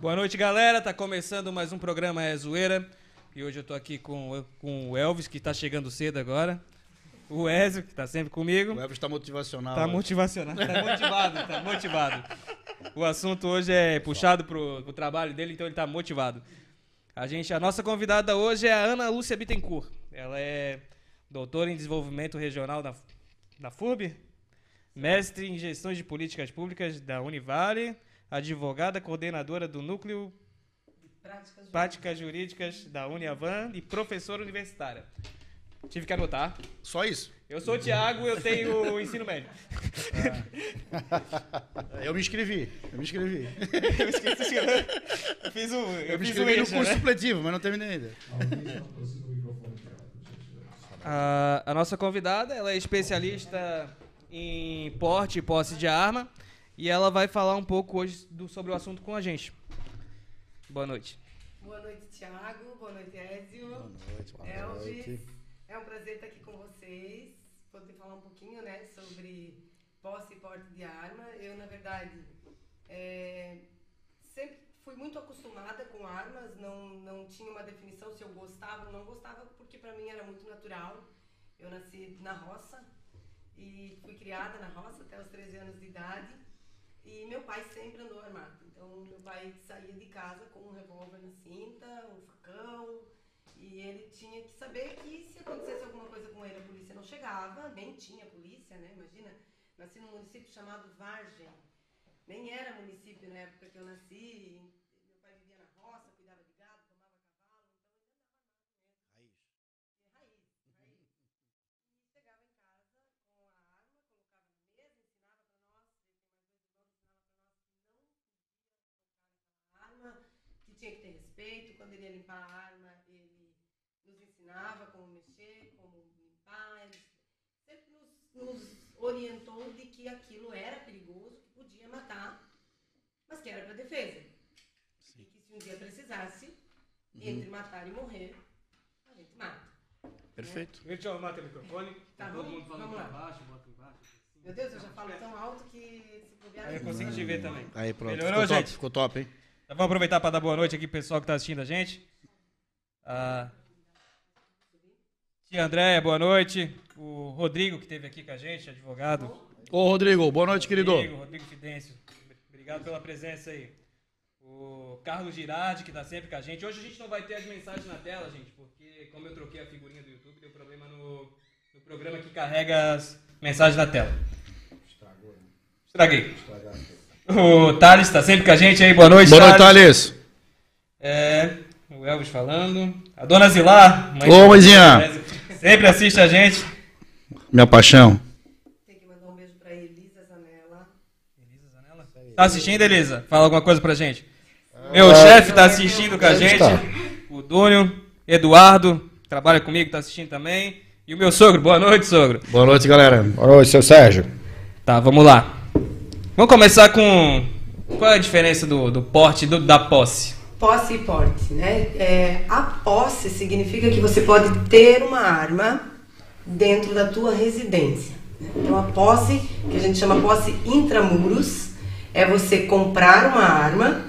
[0.00, 0.80] Boa noite, galera.
[0.80, 2.88] Tá começando mais um programa É Zoeira.
[3.34, 6.62] E hoje eu tô aqui com, com o Elvis, que tá chegando cedo agora.
[7.28, 8.74] O Ezio, que tá sempre comigo.
[8.74, 9.74] O Elvis tá motivacional.
[9.74, 9.92] Tá hoje.
[9.92, 12.24] motivacional, tá motivado, tá motivado.
[12.94, 16.42] O assunto hoje é puxado pro, pro trabalho dele, então ele tá motivado.
[17.14, 19.88] A gente, a nossa convidada hoje é a Ana Lúcia Bittencourt.
[20.12, 20.80] Ela é
[21.30, 22.94] doutora em desenvolvimento regional da,
[23.58, 24.14] da FURB,
[24.94, 27.96] mestre em gestão de políticas públicas da Univale,
[28.30, 30.32] advogada coordenadora do núcleo
[31.22, 35.04] Práticas práticas jurídicas da Uniavan e professora universitária.
[35.88, 36.56] Tive que anotar.
[36.82, 37.32] Só isso.
[37.48, 39.50] Eu sou o Thiago, eu tenho o ensino médio.
[42.02, 42.72] Eu me inscrevi.
[42.92, 43.48] Eu me inscrevi.
[43.98, 46.94] Eu esqueci, eu fiz um, eu Eu me fiz um inscrevi no curso né?
[46.94, 48.12] supletivo, mas não terminei ainda.
[51.04, 53.90] A, a nossa convidada, ela é especialista
[54.30, 56.28] em porte e posse de arma
[56.76, 59.52] e ela vai falar um pouco hoje do- sobre o assunto com a gente.
[60.68, 61.18] Boa noite.
[61.62, 62.76] Boa noite, Thiago.
[62.76, 63.68] Boa noite, Ézio.
[63.68, 65.06] Boa noite, boa Elvis.
[65.06, 65.28] noite.
[65.68, 67.34] É um prazer estar aqui com vocês.
[67.70, 69.54] Poder falar um pouquinho né, sobre
[70.02, 71.24] posse e porte de arma.
[71.36, 72.24] Eu, na verdade,
[72.88, 73.58] é,
[74.24, 76.56] sempre fui muito acostumada com armas.
[76.56, 80.24] Não, não tinha uma definição se eu gostava ou não gostava, porque para mim era
[80.24, 81.04] muito natural.
[81.58, 82.82] Eu nasci na roça
[83.56, 86.34] e fui criada na roça até os 13 anos de idade.
[87.14, 88.64] E meu pai sempre andou armado.
[88.68, 92.84] Então, meu pai saía de casa com um revólver na cinta, um facão.
[93.56, 97.02] E ele tinha que saber que se acontecesse alguma coisa com ele, a polícia não
[97.02, 97.68] chegava.
[97.70, 98.92] Nem tinha polícia, né?
[98.92, 99.30] Imagina,
[99.76, 101.52] nasci num município chamado Vargem.
[102.26, 104.24] Nem era município na época que eu nasci.
[105.04, 107.66] Meu pai vivia na roça, cuidava de gado, tomava cavalo.
[109.02, 109.98] Então, ele andava armado mesmo.
[110.12, 111.10] Raiz, raiz.
[111.98, 113.80] E chegava em casa com a arma, colocava na
[114.76, 118.92] mesa, ensinava para nós, ele tem mais dois irmãos, ensinava para nós que não podia
[118.94, 120.22] tocar naquela arma,
[120.64, 123.54] que tinha que ter respeito, quando ele ia limpar a arma, ele
[124.06, 127.02] nos ensinava como mexer, como limpar, ele
[127.66, 132.52] sempre nos, nos orientou de que aquilo era perigoso, que podia matar,
[133.28, 134.20] mas que era para defesa.
[135.18, 136.54] E que se um dia precisasse,
[137.14, 138.34] entre matar e morrer,
[139.08, 139.70] a gente mata.
[140.34, 140.82] Perfeito.
[140.84, 141.94] Deixa eu arrumar teu microfone.
[142.16, 142.50] Tá todo bom?
[142.50, 143.26] mundo falando Vamos pra lá.
[143.26, 144.20] baixo, bota embaixo.
[144.42, 146.68] Meu Deus, eu já falo tão alto que se bobear...
[146.68, 147.66] Aí eu consigo te ver também.
[147.74, 148.16] Aí, pronto.
[148.16, 148.72] Melhorou, ficou top, gente?
[148.72, 149.28] ficou top, hein?
[149.70, 152.04] Então, vamos aproveitar para dar boa noite aqui pro pessoal que tá assistindo a gente.
[153.06, 153.48] Ah,
[155.48, 156.74] tia Andréia, boa noite.
[156.96, 159.32] O Rodrigo, que esteve aqui com a gente, advogado.
[159.70, 160.90] Ô, Rodrigo, boa noite, querido.
[160.90, 161.94] Rodrigo, Rodrigo Fidêncio.
[162.48, 163.70] Obrigado pela presença aí.
[164.42, 166.66] O Carlos Girardi, que tá sempre com a gente.
[166.66, 169.60] Hoje a gente não vai ter as mensagens na tela, gente, porque como eu troquei
[169.60, 171.32] a figurinha do YouTube, deu problema no,
[171.74, 174.10] no programa que carrega as mensagens na tela.
[175.86, 176.34] Estraguei.
[177.36, 178.94] O Thales tá sempre com a gente aí.
[178.94, 180.14] Boa noite, Boa noite, Thales.
[181.00, 181.50] É,
[181.90, 182.94] o Elvis falando.
[183.16, 184.14] A dona Zilar.
[184.18, 185.10] mãe Ô, mãezinha.
[185.60, 186.64] Sempre assiste a gente.
[187.52, 188.18] Minha paixão.
[188.86, 190.88] Tem que mandar um beijo pra Elisa Zanella.
[192.34, 193.24] Tá assistindo, Elisa?
[193.28, 194.24] Fala alguma coisa pra gente.
[194.92, 196.54] Meu chefe tá assistindo com a gente.
[196.54, 196.80] Está.
[197.28, 197.92] O Dúnio,
[198.26, 200.80] Eduardo, trabalha comigo, tá assistindo também.
[201.06, 201.60] E o meu sogro.
[201.60, 202.40] Boa noite, sogro.
[202.48, 203.22] Boa noite, galera.
[203.22, 204.24] Boa noite, seu Sérgio.
[204.84, 205.59] Tá, vamos lá.
[206.36, 207.44] Vamos começar com.
[207.98, 210.34] Qual é a diferença do, do porte do, da posse?
[210.58, 211.88] Posse e porte, né?
[211.96, 215.80] É, a posse significa que você pode ter uma arma
[216.46, 218.14] dentro da tua residência.
[218.40, 218.48] né?
[218.56, 221.70] Então a posse, que a gente chama posse intramuros,
[222.14, 224.02] é você comprar uma arma,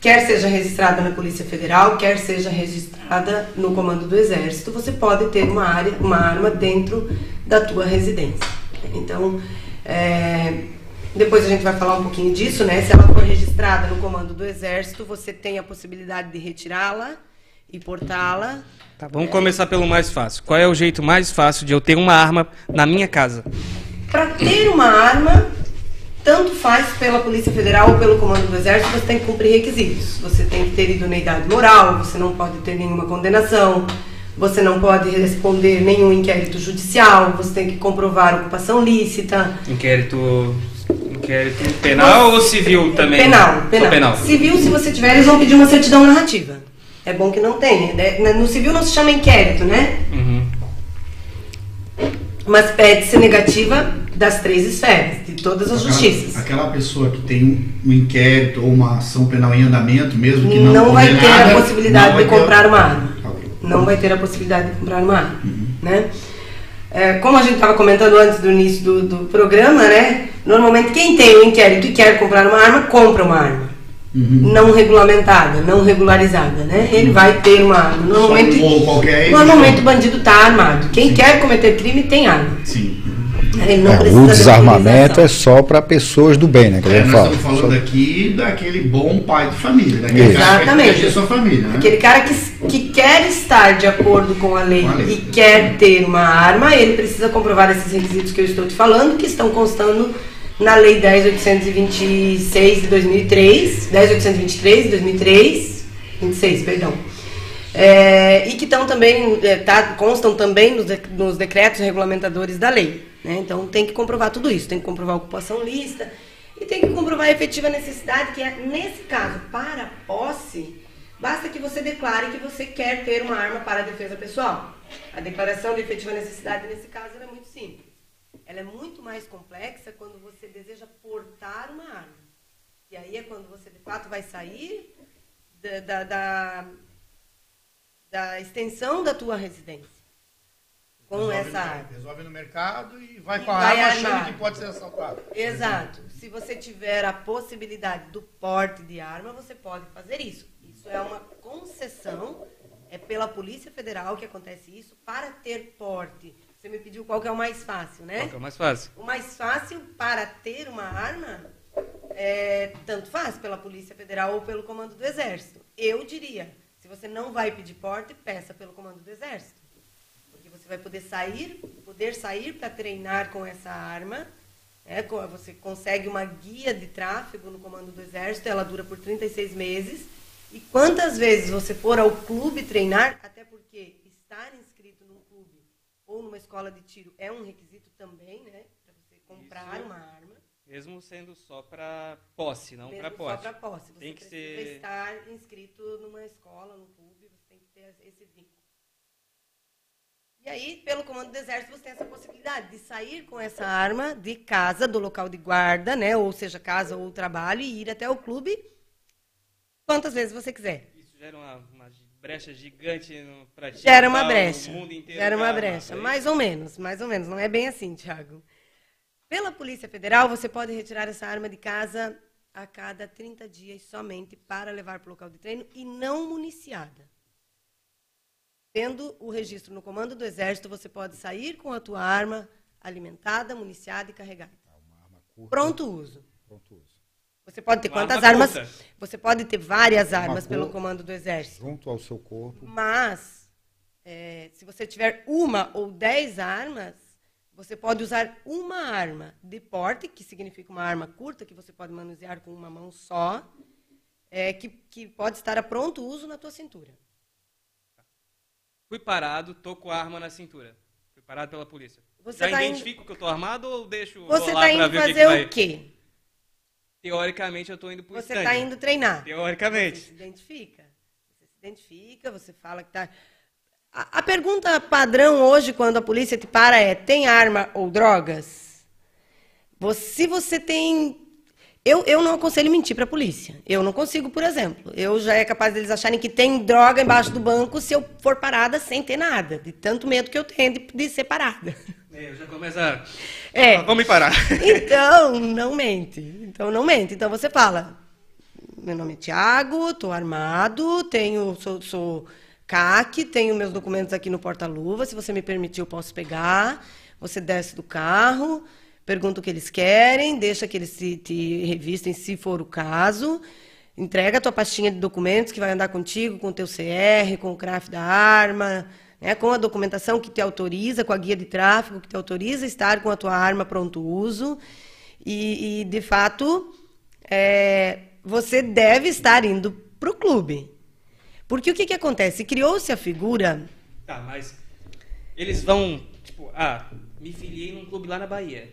[0.00, 5.26] quer seja registrada na Polícia Federal, quer seja registrada no Comando do Exército, você pode
[5.26, 7.10] ter uma, área, uma arma dentro
[7.46, 8.48] da tua residência.
[8.94, 9.40] Então,
[9.84, 10.64] é,
[11.14, 12.82] depois a gente vai falar um pouquinho disso, né?
[12.82, 17.16] Se ela for registrada no Comando do Exército, você tem a possibilidade de retirá-la
[17.70, 18.60] e portá-la.
[18.98, 20.42] Tá, vamos começar pelo mais fácil.
[20.44, 23.44] Qual é o jeito mais fácil de eu ter uma arma na minha casa?
[24.10, 25.46] Para ter uma arma,
[26.24, 30.18] tanto faz pela Polícia Federal ou pelo Comando do Exército, você tem que cumprir requisitos.
[30.18, 33.86] Você tem que ter idoneidade moral, você não pode ter nenhuma condenação,
[34.36, 39.58] você não pode responder nenhum inquérito judicial, você tem que comprovar ocupação lícita.
[39.68, 40.54] Inquérito.
[41.22, 43.20] Inquérito penal ou civil também?
[43.22, 43.90] Penal, penal.
[43.90, 44.16] penal.
[44.16, 46.54] Civil, se você tiver, eles vão pedir uma certidão narrativa.
[47.04, 47.94] É bom que não tenha.
[47.94, 48.32] né?
[48.32, 49.98] No civil não se chama inquérito, né?
[50.12, 50.42] Uhum.
[52.46, 56.36] Mas pede-se negativa das três esferas, de todas as Aquela- justiças.
[56.36, 60.72] Aquela pessoa que tem um, inquérito ou uma ação penal em andamento, mesmo que não
[60.72, 63.12] não vai ter condenada, a possibilidade de comprar uma arma.
[63.24, 63.50] Ok.
[63.62, 65.40] Não vai ter a possibilidade de comprar uma arma.
[65.82, 66.04] Né?
[66.94, 70.28] É, como a gente estava comentando antes do início do, do programa, né?
[70.44, 73.72] Normalmente quem tem um inquérito e quer comprar uma arma, compra uma arma.
[74.14, 76.86] não regulamentada, não regularizada, né?
[76.92, 78.04] Ele vai ter uma arma.
[78.06, 80.88] Normalmente, ou qualquer- normalmente o bandido está armado.
[80.92, 82.58] Quem quer cometer crime tem arma.
[82.62, 82.91] Sim.
[83.60, 86.80] É, o de desarmamento é só para pessoas do bem, né?
[86.82, 87.34] Que É, nós fala.
[87.34, 90.38] estamos falando aqui daquele bom pai de família, daquele Isso.
[90.38, 90.88] cara que Exatamente.
[90.90, 91.74] proteger sua família, né?
[91.76, 92.34] Aquele cara que,
[92.68, 95.14] que quer estar de acordo com a, lei Com a lei.
[95.14, 99.16] e quer ter uma arma, ele precisa comprovar esses requisitos que eu estou te falando,
[99.18, 100.10] que estão constando
[100.58, 105.84] na Lei 10.826 de 2003, 10.823 de 2003,
[106.20, 106.92] 26, perdão.
[107.74, 112.68] É, e que estão também, é, tá, constam também nos, de- nos decretos regulamentadores da
[112.70, 113.02] lei.
[113.24, 113.34] Né?
[113.38, 116.12] Então tem que comprovar tudo isso, tem que comprovar a ocupação lícita
[116.60, 120.80] e tem que comprovar a efetiva necessidade, que é, nesse caso, para posse,
[121.18, 124.74] basta que você declare que você quer ter uma arma para a defesa pessoal.
[125.14, 127.86] A declaração de efetiva necessidade, nesse caso, é muito simples.
[128.44, 132.22] Ela é muito mais complexa quando você deseja portar uma arma.
[132.90, 134.94] E aí é quando você, de fato, vai sair
[135.62, 136.66] da- da- da,
[138.10, 139.91] da extensão da tua residência
[141.12, 141.88] com Resolve essa no-.
[141.94, 145.22] Resolve no mercado e vai E com a vai arma achando que pode ser assaltado.
[145.34, 146.00] Exato.
[146.10, 150.48] Se você tiver a possibilidade do porte de arma, você pode fazer isso.
[150.62, 152.46] Isso é uma concessão,
[152.90, 156.34] é pela Polícia Federal que acontece isso, para ter porte.
[156.58, 158.20] Você me pediu qual que é o mais fácil, né?
[158.20, 158.92] Qual que é o mais fácil?
[158.96, 161.44] O mais fácil para ter uma arma
[162.10, 165.60] é tanto faz pela Polícia Federal ou pelo Comando do Exército.
[165.76, 169.61] Eu diria, se você não vai pedir porte, peça pelo Comando do Exército.
[170.62, 174.28] Você vai poder sair, poder sair para treinar com essa arma.
[174.84, 175.02] né?
[175.02, 179.54] Co- Você consegue uma guia de tráfego no Comando do Exército, ela dura por 36
[179.54, 180.06] meses.
[180.52, 185.64] E quantas vezes você for ao clube treinar, até porque estar inscrito num clube
[186.06, 188.62] ou numa escola de tiro é um requisito também, né?
[188.84, 189.86] Para você comprar Isso.
[189.86, 190.36] uma arma.
[190.64, 193.42] Mesmo sendo só para posse, não para só posse.
[193.42, 193.92] pra posse.
[193.94, 197.96] Você Tem que precisa ser- estar inscrito numa escola, num clube, você tem que ter
[198.06, 198.61] esse vínculo.
[200.44, 204.14] E aí, pelo comando do exército, você tem essa possibilidade de sair com essa arma
[204.14, 206.16] de casa, do local de guarda, né?
[206.16, 208.52] Ou seja, casa ou trabalho, e ir até o clube
[209.86, 210.90] quantas vezes você quiser.
[210.96, 211.90] Isso gera uma, uma
[212.20, 213.78] brecha gigante ti.
[213.78, 214.70] Gera uma brecha.
[214.70, 215.94] O mundo inteiro Gera uma brecha.
[215.94, 217.28] pra- Mais ou menos, mais ou menos.
[217.28, 218.42] Não é bem assim, Thiago.
[219.28, 222.18] Pela Polícia Federal, você pode retirar essa arma de casa
[222.52, 227.08] a cada 30 dias somente para levar para o local de treino e não municiada.
[228.72, 232.48] Tendo o registro no comando do Exército, você pode sair com a tua arma
[232.80, 234.52] alimentada, municiada e carregada.
[235.50, 236.24] Pronto uso.
[236.46, 236.96] Pronto uso.
[237.44, 238.52] Você pode ter Uma quantas arma armas?
[238.52, 238.84] curta.
[238.98, 241.60] Você pode ter várias Uma armas pelo comando do Exército.
[241.60, 242.64] Junto ao seu corpo.
[242.64, 243.50] Mas,
[244.04, 246.94] é, se você tiver uma ou dez armas,
[247.52, 251.92] você pode usar uma arma de porte, que significa uma arma curta, que você pode
[251.92, 253.46] manusear com uma mão só,
[254.30, 256.96] é, que, que pode estar a pronto uso na tua cintura.
[258.92, 260.76] Fui parado, tô com a arma na cintura.
[261.14, 262.02] Fui parado pela polícia.
[262.22, 265.02] Você Já tá identifico que eu tô armado ou deixo Você pra indo ver o
[265.02, 265.44] que que fazer vai?
[265.44, 265.80] o quê?
[267.00, 269.20] Teoricamente eu tô indo pro Você está indo treinar.
[269.20, 269.98] Você Teoricamente.
[269.98, 270.84] se identifica.
[271.40, 273.08] Você se identifica, você fala que está.
[273.90, 278.84] A, a pergunta padrão hoje, quando a polícia te para, é: tem arma ou drogas?
[279.80, 281.21] Você- se você tem.
[281.84, 283.56] Eu, eu não aconselho mentir para a polícia.
[283.66, 284.92] Eu não consigo, por exemplo.
[284.96, 288.36] Eu já é capaz deles acharem que tem droga embaixo do banco se eu for
[288.36, 289.58] parada sem ter nada.
[289.58, 291.74] De tanto medo que eu tenho de, de ser parada.
[292.12, 293.02] É, eu já começo a...
[293.52, 293.76] É.
[293.76, 294.32] Ah, Vamos me parar.
[294.62, 296.20] Então, não mente.
[296.20, 297.14] Então, não mente.
[297.14, 297.98] Então, você fala:
[298.82, 302.26] meu nome é Tiago, estou armado, tenho, sou, sou
[302.66, 305.06] CAC, tenho meus documentos aqui no porta-luva.
[305.06, 306.84] Se você me permitir, eu posso pegar.
[307.20, 308.64] Você desce do carro,
[309.04, 313.40] pergunta o que eles querem, deixa que eles se, te revistem, se for o caso.
[313.96, 317.52] Entrega a tua pastinha de documentos que vai andar contigo, com o teu CR, com
[317.52, 318.88] o CRAF da arma,
[319.20, 322.64] né, com a documentação que te autoriza, com a guia de tráfego que te autoriza
[322.64, 324.58] a estar com a tua arma pronto uso.
[325.24, 326.74] E, e, de fato,
[327.30, 330.70] é, você deve estar indo para o clube.
[331.46, 332.44] Porque o que, que acontece?
[332.44, 333.68] Criou-se a figura.
[334.06, 334.56] Tá, mas
[335.36, 336.90] eles vão, tipo, ah,
[337.20, 338.72] me filiei num clube lá na Bahia.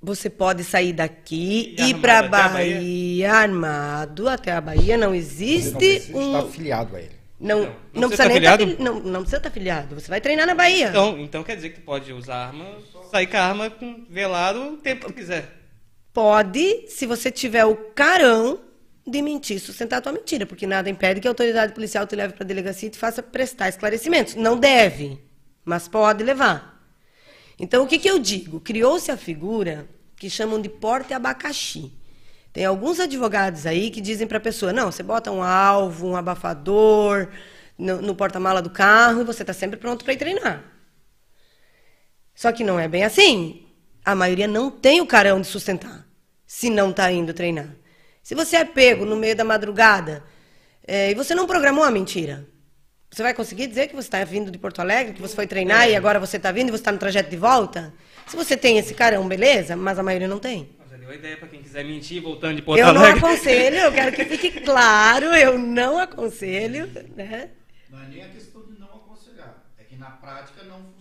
[0.00, 3.32] Você pode sair daqui E ir para a Bahia, Bahia?
[3.32, 4.96] armado até a Bahia.
[4.96, 6.26] Não existe não precisa um.
[6.26, 7.16] estar afiliado a ele.
[7.38, 8.82] Não, Não, não, não precisa nem tá estar afiliado?
[8.82, 9.94] não, não precisa estar afiliado.
[9.94, 10.88] Você vai treinar na Bahia.
[10.88, 12.64] Então, então quer dizer que tu pode usar arma,
[13.10, 15.52] sair com a arma com velado o tempo que tu quiser.
[16.12, 18.60] Pode, se você tiver o carão
[19.06, 22.32] de mentir, sustentar a tua mentira, porque nada impede que a autoridade policial te leve
[22.34, 24.34] para a delegacia e te faça prestar esclarecimentos.
[24.34, 25.20] Não deve,
[25.64, 26.75] mas pode levar.
[27.58, 28.60] Então, o que, que eu digo?
[28.60, 31.92] Criou-se a figura que chamam de porte abacaxi.
[32.52, 36.16] Tem alguns advogados aí que dizem para a pessoa: não, você bota um alvo, um
[36.16, 37.28] abafador
[37.78, 40.64] no, no porta-mala do carro e você está sempre pronto para ir treinar.
[42.34, 43.66] Só que não é bem assim.
[44.04, 46.06] A maioria não tem o carão de sustentar
[46.46, 47.74] se não está indo treinar.
[48.22, 50.24] Se você é pego no meio da madrugada
[50.86, 52.46] é, e você não programou a mentira,
[53.16, 55.84] você vai conseguir dizer que você está vindo de Porto Alegre, que você foi treinar
[55.84, 55.92] É.
[55.92, 57.94] e agora você está vindo e você está no trajeto de volta?
[58.26, 60.68] Se você tem esse carão, beleza, mas a maioria não tem.
[60.90, 63.18] Já deu a ideia pra quem quiser mentir, voltando de Porto Eu não Alegre.
[63.24, 67.48] aconselho, eu quero que fique claro, eu não aconselho, né?
[67.88, 70.95] Não é nem a questão de não aconselhar, é que na prática não funciona.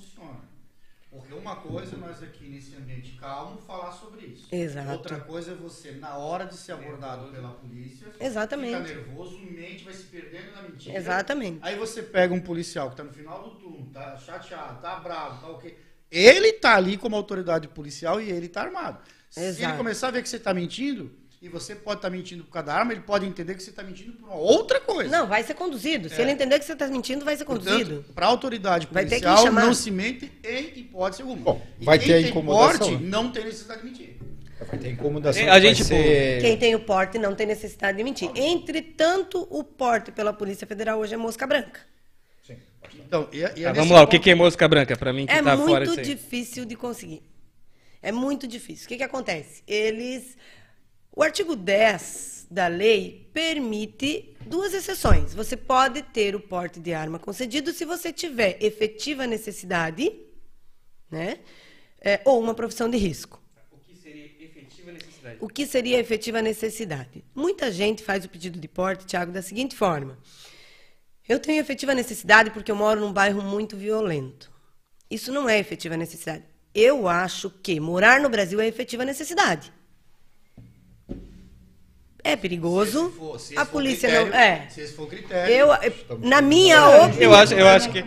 [1.16, 4.48] Porque uma coisa é nós aqui nesse ambiente calmo falar sobre isso.
[4.52, 4.92] Exato.
[4.92, 8.90] Outra coisa é você, na hora de ser abordado pela polícia, Exatamente.
[8.90, 10.98] fica nervoso, mente vai se perdendo na mentira.
[10.98, 11.60] Exatamente.
[11.62, 15.42] Aí você pega um policial que tá no final do turno, tá chateado, tá bravo,
[15.42, 15.78] tá o quê?
[16.12, 19.00] Ele tá ali como autoridade policial e ele tá armado.
[19.30, 19.78] Se ele Exato.
[19.78, 21.12] começar a ver que você tá mentindo,
[21.46, 23.84] e você pode estar mentindo por causa da arma, ele pode entender que você tá
[23.84, 25.10] mentindo por uma outra coisa.
[25.10, 26.10] Não, vai ser conduzido.
[26.10, 28.04] Se ele entender que você está mentindo, vai ser conduzido.
[28.16, 29.66] Para a autoridade Vai ter que policial, chamar.
[29.66, 31.42] não se mente em hipótese alguma.
[31.42, 33.10] Bom, E vai quem ter tem incomodação, porte, né?
[33.10, 34.16] não tem necessidade de mentir.
[34.68, 35.42] Vai ter incomodação.
[35.44, 36.42] É, a gente, vai ser...
[36.42, 38.32] Quem tem o porte não tem necessidade de mentir.
[38.36, 41.80] Entretanto, o porte pela Polícia Federal hoje é mosca branca.
[42.46, 42.58] Sim.
[42.96, 44.98] Então, e, e é Tá, vamos lá, o que que é mosca branca?
[44.98, 46.06] Pra mim que É tá fora muito disso aí.
[46.16, 47.22] difícil de conseguir.
[48.02, 48.86] É muito difícil.
[48.86, 49.62] O que, que acontece?
[49.68, 50.38] Eles.
[51.16, 55.34] O artigo 10 da lei permite duas exceções.
[55.34, 60.12] Você pode ter o porte de arma concedido se você tiver efetiva necessidade,
[61.10, 61.40] né?
[62.02, 63.42] É, ou uma profissão de risco.
[63.72, 65.38] O que seria efetiva necessidade?
[65.40, 67.24] O que seria efetiva necessidade?
[67.34, 70.20] Muita gente faz o pedido de porte, Tiago, da seguinte forma:
[71.30, 74.52] eu tenho efetiva necessidade porque eu moro num bairro muito violento.
[75.10, 76.44] Isso não é efetiva necessidade.
[76.74, 79.72] Eu acho que morar no Brasil é efetiva necessidade.
[82.28, 83.12] É perigoso.
[83.12, 84.40] Se for- se a for polícia critério- não.
[84.40, 84.68] É.
[84.70, 85.54] Se esse for critério.
[85.54, 85.68] Eu,
[86.20, 87.34] na minha Eu opinião.
[87.36, 88.04] acho, eu acho que.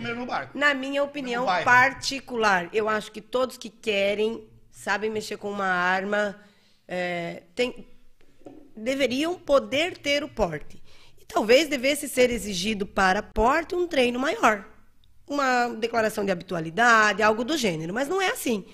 [0.53, 6.35] Na minha opinião particular, eu acho que todos que querem, sabem mexer com uma arma,
[6.85, 7.87] é, tem-
[8.75, 10.81] deveriam poder ter o porte.
[11.17, 14.65] E talvez devesse ser exigido para porte um treino maior.
[15.27, 17.93] Uma declaração de habitualidade, algo do gênero.
[17.93, 18.65] Mas não é assim.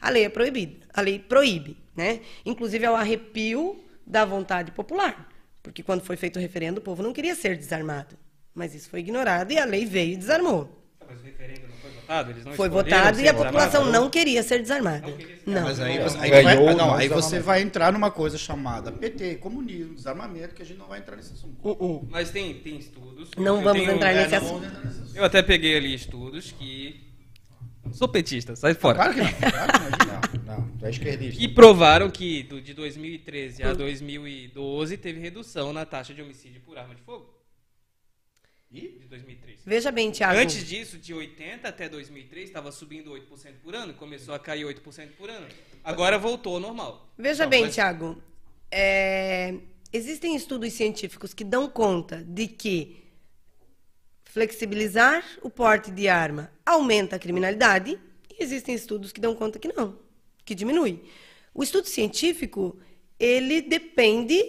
[0.00, 0.86] A lei é proibida.
[0.94, 1.76] A lei proíbe.
[1.94, 2.20] Né?
[2.44, 5.28] Inclusive, é o arrepio da vontade popular.
[5.62, 8.16] Porque quando foi feito o referendo, o povo não queria ser desarmado.
[8.54, 10.70] Mas isso foi ignorado e a lei veio e desarmou.
[11.08, 12.30] Mas o referendo não foi votado?
[12.30, 15.06] Eles não Foi votado ser e a população não queria ser desarmada.
[15.46, 15.62] Não.
[15.62, 18.92] Mas aí você, aí Ganhou vai, não, não aí você vai entrar numa coisa chamada
[18.92, 21.56] PT, comunismo, desarmamento, que a gente não vai entrar nesse assunto.
[21.62, 22.08] Uh, uh.
[22.10, 23.30] Mas tem, tem estudos.
[23.36, 24.66] Não vamos tenho- entrar é, não- nesse assunto.
[25.14, 27.00] Eu até peguei ali estudos que.
[27.92, 28.96] Sou petista, sai fora.
[28.96, 29.32] Claro que não.
[29.32, 30.33] Claro que não.
[30.44, 31.42] Não, tu é esquerdista.
[31.42, 36.76] E provaram que do- de 2013 a 2012 teve redução na taxa de homicídio por
[36.78, 37.32] arma de fogo.
[38.70, 38.80] E?
[38.88, 39.60] De 2003.
[39.64, 40.38] Veja bem, Tiago.
[40.38, 45.12] Antes disso, de 80 até 2003, estava subindo 8% por ano, começou a cair 8%
[45.16, 45.46] por ano.
[45.84, 47.08] Agora voltou ao normal.
[47.16, 48.20] Veja Não, bem, mas- Tiago.
[48.70, 49.54] é,
[49.92, 52.96] existem estudos científicos que dão conta de que
[54.24, 57.98] flexibilizar o porte de arma aumenta a criminalidade
[58.28, 59.96] e existem estudos que dão conta que não,
[60.44, 61.02] que diminui.
[61.52, 62.78] O estudo científico,
[63.18, 64.42] ele depende,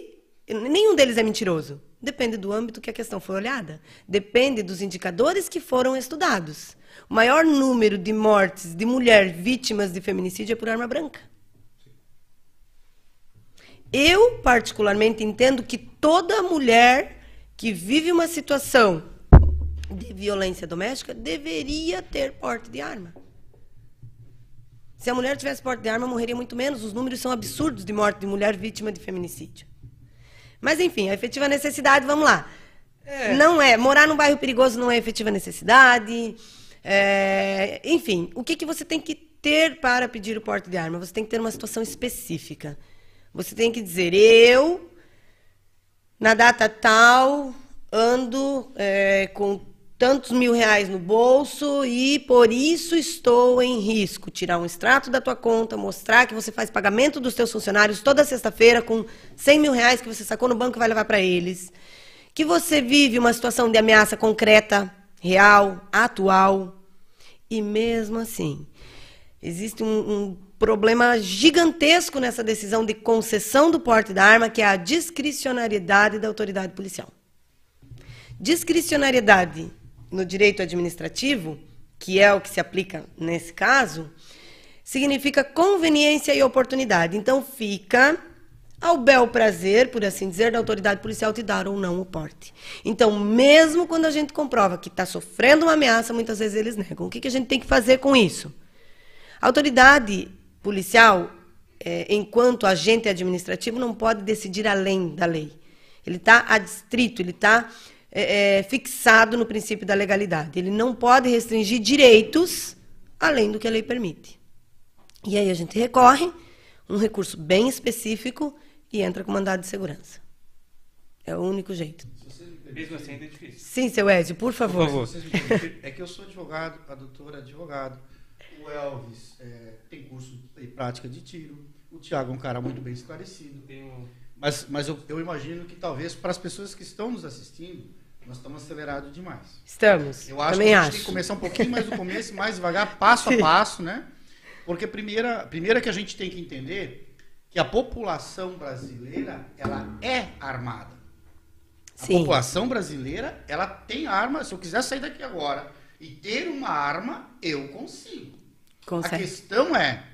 [0.48, 1.80] nenhum deles é mentiroso.
[2.00, 3.80] Depende do âmbito que a questão foi olhada.
[4.06, 6.76] Depende dos indicadores que foram estudados.
[7.08, 11.20] O maior número de mortes de mulher vítimas de feminicídio é por arma branca.
[13.92, 17.22] Eu, particularmente, entendo que toda mulher
[17.56, 19.02] que vive uma situação
[19.90, 23.14] de violência doméstica deveria ter porte de arma.
[25.06, 26.82] Se a mulher tivesse porte de arma, morreria muito menos.
[26.82, 29.64] Os números são absurdos de morte de mulher vítima de feminicídio.
[30.60, 32.50] Mas, enfim, a efetiva necessidade, vamos lá.
[33.36, 33.76] Não é.
[33.76, 36.34] Morar num bairro perigoso não é efetiva necessidade.
[36.82, 40.98] É, enfim, o que, que você tem que ter para pedir o porte de arma?
[40.98, 42.76] Você tem que ter uma situação específica.
[43.32, 44.90] Você tem que dizer, eu,
[46.18, 47.54] na data tal,
[47.92, 49.64] ando é, com
[49.98, 54.30] tantos mil reais no bolso e por isso estou em risco.
[54.30, 58.24] Tirar um extrato da tua conta, mostrar que você faz pagamento dos teus funcionários toda
[58.24, 59.04] sexta-feira com
[59.36, 61.72] 100 mil reais que você sacou no banco e vai levar para eles.
[62.34, 66.76] Que você vive uma situação de ameaça concreta, real, atual.
[67.48, 68.66] E mesmo assim,
[69.42, 74.66] existe um, um problema gigantesco nessa decisão de concessão do porte da arma, que é
[74.66, 77.08] a discricionariedade da autoridade policial.
[78.38, 79.72] Discricionariedade
[80.16, 81.58] no direito administrativo,
[81.98, 84.10] que é o que se aplica nesse caso,
[84.82, 87.16] significa conveniência e oportunidade.
[87.16, 88.18] Então fica
[88.80, 92.52] ao bel prazer, por assim dizer, da autoridade policial te dar ou não o porte.
[92.84, 97.06] Então, mesmo quando a gente comprova que está sofrendo uma ameaça, muitas vezes eles negam.
[97.06, 98.52] O que, que a gente tem que fazer com isso?
[99.40, 100.28] A autoridade
[100.62, 101.30] policial,
[101.80, 105.52] é, enquanto agente administrativo, não pode decidir além da lei.
[106.06, 107.68] Ele está adstrito, ele está
[108.18, 110.58] é, é, fixado no princípio da legalidade.
[110.58, 112.74] Ele não pode restringir direitos
[113.20, 114.40] além do que a lei permite.
[115.26, 116.32] E aí a gente recorre,
[116.88, 118.56] um recurso bem específico,
[118.90, 120.18] e entra com mandado de segurança.
[121.26, 122.08] É o único jeito.
[122.72, 123.58] Mesmo assim, ainda é difícil.
[123.58, 124.88] Sim, seu Ezio, por favor.
[124.88, 125.22] Por favor.
[125.22, 125.78] Me entendem?
[125.82, 128.00] É que eu sou advogado, a doutora é advogado.
[128.62, 131.66] O Elvis é, tem curso e prática de tiro.
[131.92, 133.62] O Tiago é um cara muito bem esclarecido.
[134.36, 137.95] Mas, mas eu, eu imagino que talvez para as pessoas que estão nos assistindo,
[138.26, 139.62] nós estamos acelerados demais.
[139.64, 140.28] Estamos.
[140.28, 140.90] Eu acho Também que a gente acho.
[140.92, 144.04] tem que começar um pouquinho mais do começo, mais devagar, passo a passo, né?
[144.64, 147.14] Porque primeira, primeira que a gente tem que entender
[147.50, 150.96] que a população brasileira, ela é armada.
[151.98, 152.18] A Sim.
[152.18, 154.44] população brasileira, ela tem arma.
[154.44, 158.36] Se eu quiser sair daqui agora e ter uma arma, eu consigo.
[158.86, 159.22] A Consegue.
[159.22, 160.04] questão é,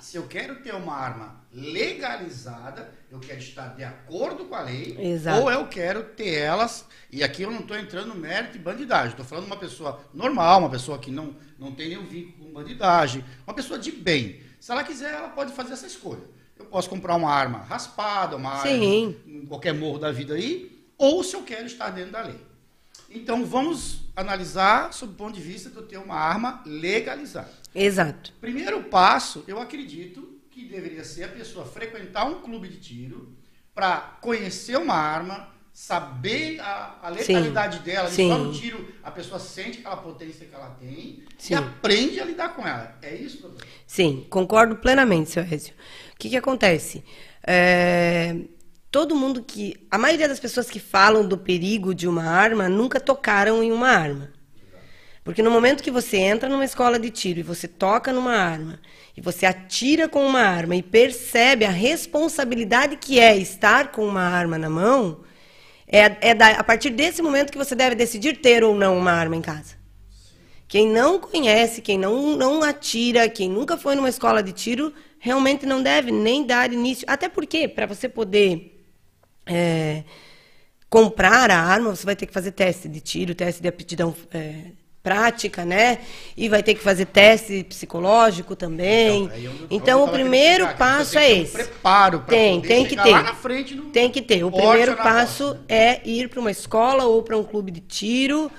[0.00, 4.96] se eu quero ter uma arma legalizada, eu quero estar de acordo com a lei,
[4.98, 5.42] Exato.
[5.42, 9.10] ou eu quero ter elas, e aqui eu não estou entrando no mérito de bandidagem,
[9.10, 12.52] estou falando de uma pessoa normal, uma pessoa que não, não tem nenhum vínculo com
[12.52, 14.40] bandidagem, uma pessoa de bem.
[14.58, 16.22] Se ela quiser, ela pode fazer essa escolha.
[16.58, 19.16] Eu posso comprar uma arma raspada, uma Sim.
[19.16, 22.40] arma em qualquer morro da vida aí, ou se eu quero estar dentro da lei.
[23.08, 27.50] Então vamos analisar sob o ponto de vista de eu ter uma arma legalizada.
[27.74, 28.32] Exato.
[28.40, 33.34] Primeiro passo, eu acredito que deveria ser a pessoa frequentar um clube de tiro
[33.74, 38.28] para conhecer uma arma, saber a, a letalidade dela, Sim.
[38.28, 41.54] só no tiro a pessoa sente aquela potência que ela tem Sim.
[41.54, 42.98] e aprende a lidar com ela.
[43.00, 43.66] É isso, doutor?
[43.86, 45.74] Sim, concordo plenamente, seu Ezio.
[46.12, 47.04] O que, que acontece?
[47.46, 48.36] É,
[48.90, 49.86] todo mundo que.
[49.90, 53.88] A maioria das pessoas que falam do perigo de uma arma nunca tocaram em uma
[53.88, 54.30] arma.
[55.22, 58.80] Porque no momento que você entra numa escola de tiro e você toca numa arma,
[59.16, 64.22] e você atira com uma arma e percebe a responsabilidade que é estar com uma
[64.22, 65.20] arma na mão,
[65.86, 69.12] é, é da- a partir desse momento que você deve decidir ter ou não uma
[69.12, 69.74] arma em casa.
[70.66, 75.66] Quem não conhece, quem não, não atira, quem nunca foi numa escola de tiro, realmente
[75.66, 77.04] não deve nem dar início.
[77.08, 78.69] Até porque, para você poder
[79.50, 80.04] é,
[80.88, 84.54] comprar a arma, você vai ter que fazer teste de tiro, teste de aptidão é,
[85.02, 85.98] prática, né?
[86.36, 89.30] E vai ter que fazer teste psicológico também.
[89.32, 91.50] aí é eu- Então, eu o primeiro passo é esse.
[91.56, 93.10] um preparo Tem, tem que ter.
[93.10, 94.44] lá na frente no- Tem que ter.
[94.44, 98.50] O primeiro passo é ir para uma escola ou para um clube de tiro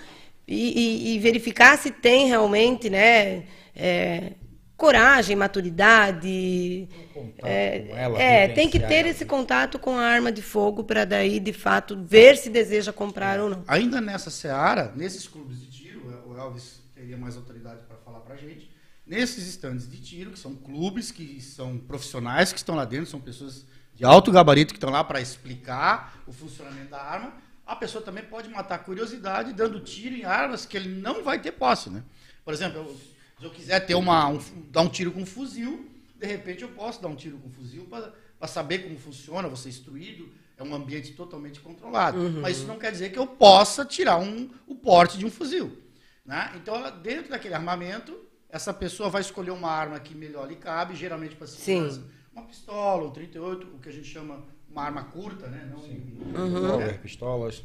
[0.47, 3.43] e, e- e verificar se tem realmente, né,
[3.75, 4.31] é,
[4.75, 6.87] coragem, maturidade.
[7.27, 10.83] Contato É, com ela, é, tem que ter esse contato com a arma de fogo
[10.83, 13.63] para daí, de fato, ver se deseja comprar ou não.
[13.67, 18.35] Ainda nessa seara, nesses clubes de tiro, o Elvis teria mais autoridade para falar para
[18.35, 18.69] a gente,
[19.05, 23.19] nesses estandes de tiro, que são clubes que são profissionais que estão lá dentro, são
[23.19, 27.33] pessoas de alto gabarito que estão lá para explicar o funcionamento da arma,
[27.65, 31.39] a pessoa também pode matar a curiosidade dando tiro em armas que ele não vai
[31.39, 32.03] ter posse, né?
[32.43, 32.97] Por exemplo, eu-
[33.39, 34.39] se eu quiser ter uma, um,
[34.71, 35.89] dar um tiro com um fuzil,
[36.21, 39.57] de repente eu posso dar um tiro com um fuzil para saber como funciona, vou
[39.57, 42.17] ser instruído, é um ambiente totalmente controlado.
[42.39, 45.75] Mas isso não quer dizer que eu possa tirar um, o porte de um fuzil.
[46.23, 46.51] Né?
[46.55, 48.15] Então, ela, dentro daquele armamento,
[48.47, 51.95] essa pessoa vai escolher uma arma que melhor lhe cabe, geralmente para segurança.
[52.01, 52.05] Sim.
[52.31, 55.67] Uma pistola, um 38, o que a gente chama uma arma curta, né?
[55.69, 57.63] Não um- Revólver, pistolas.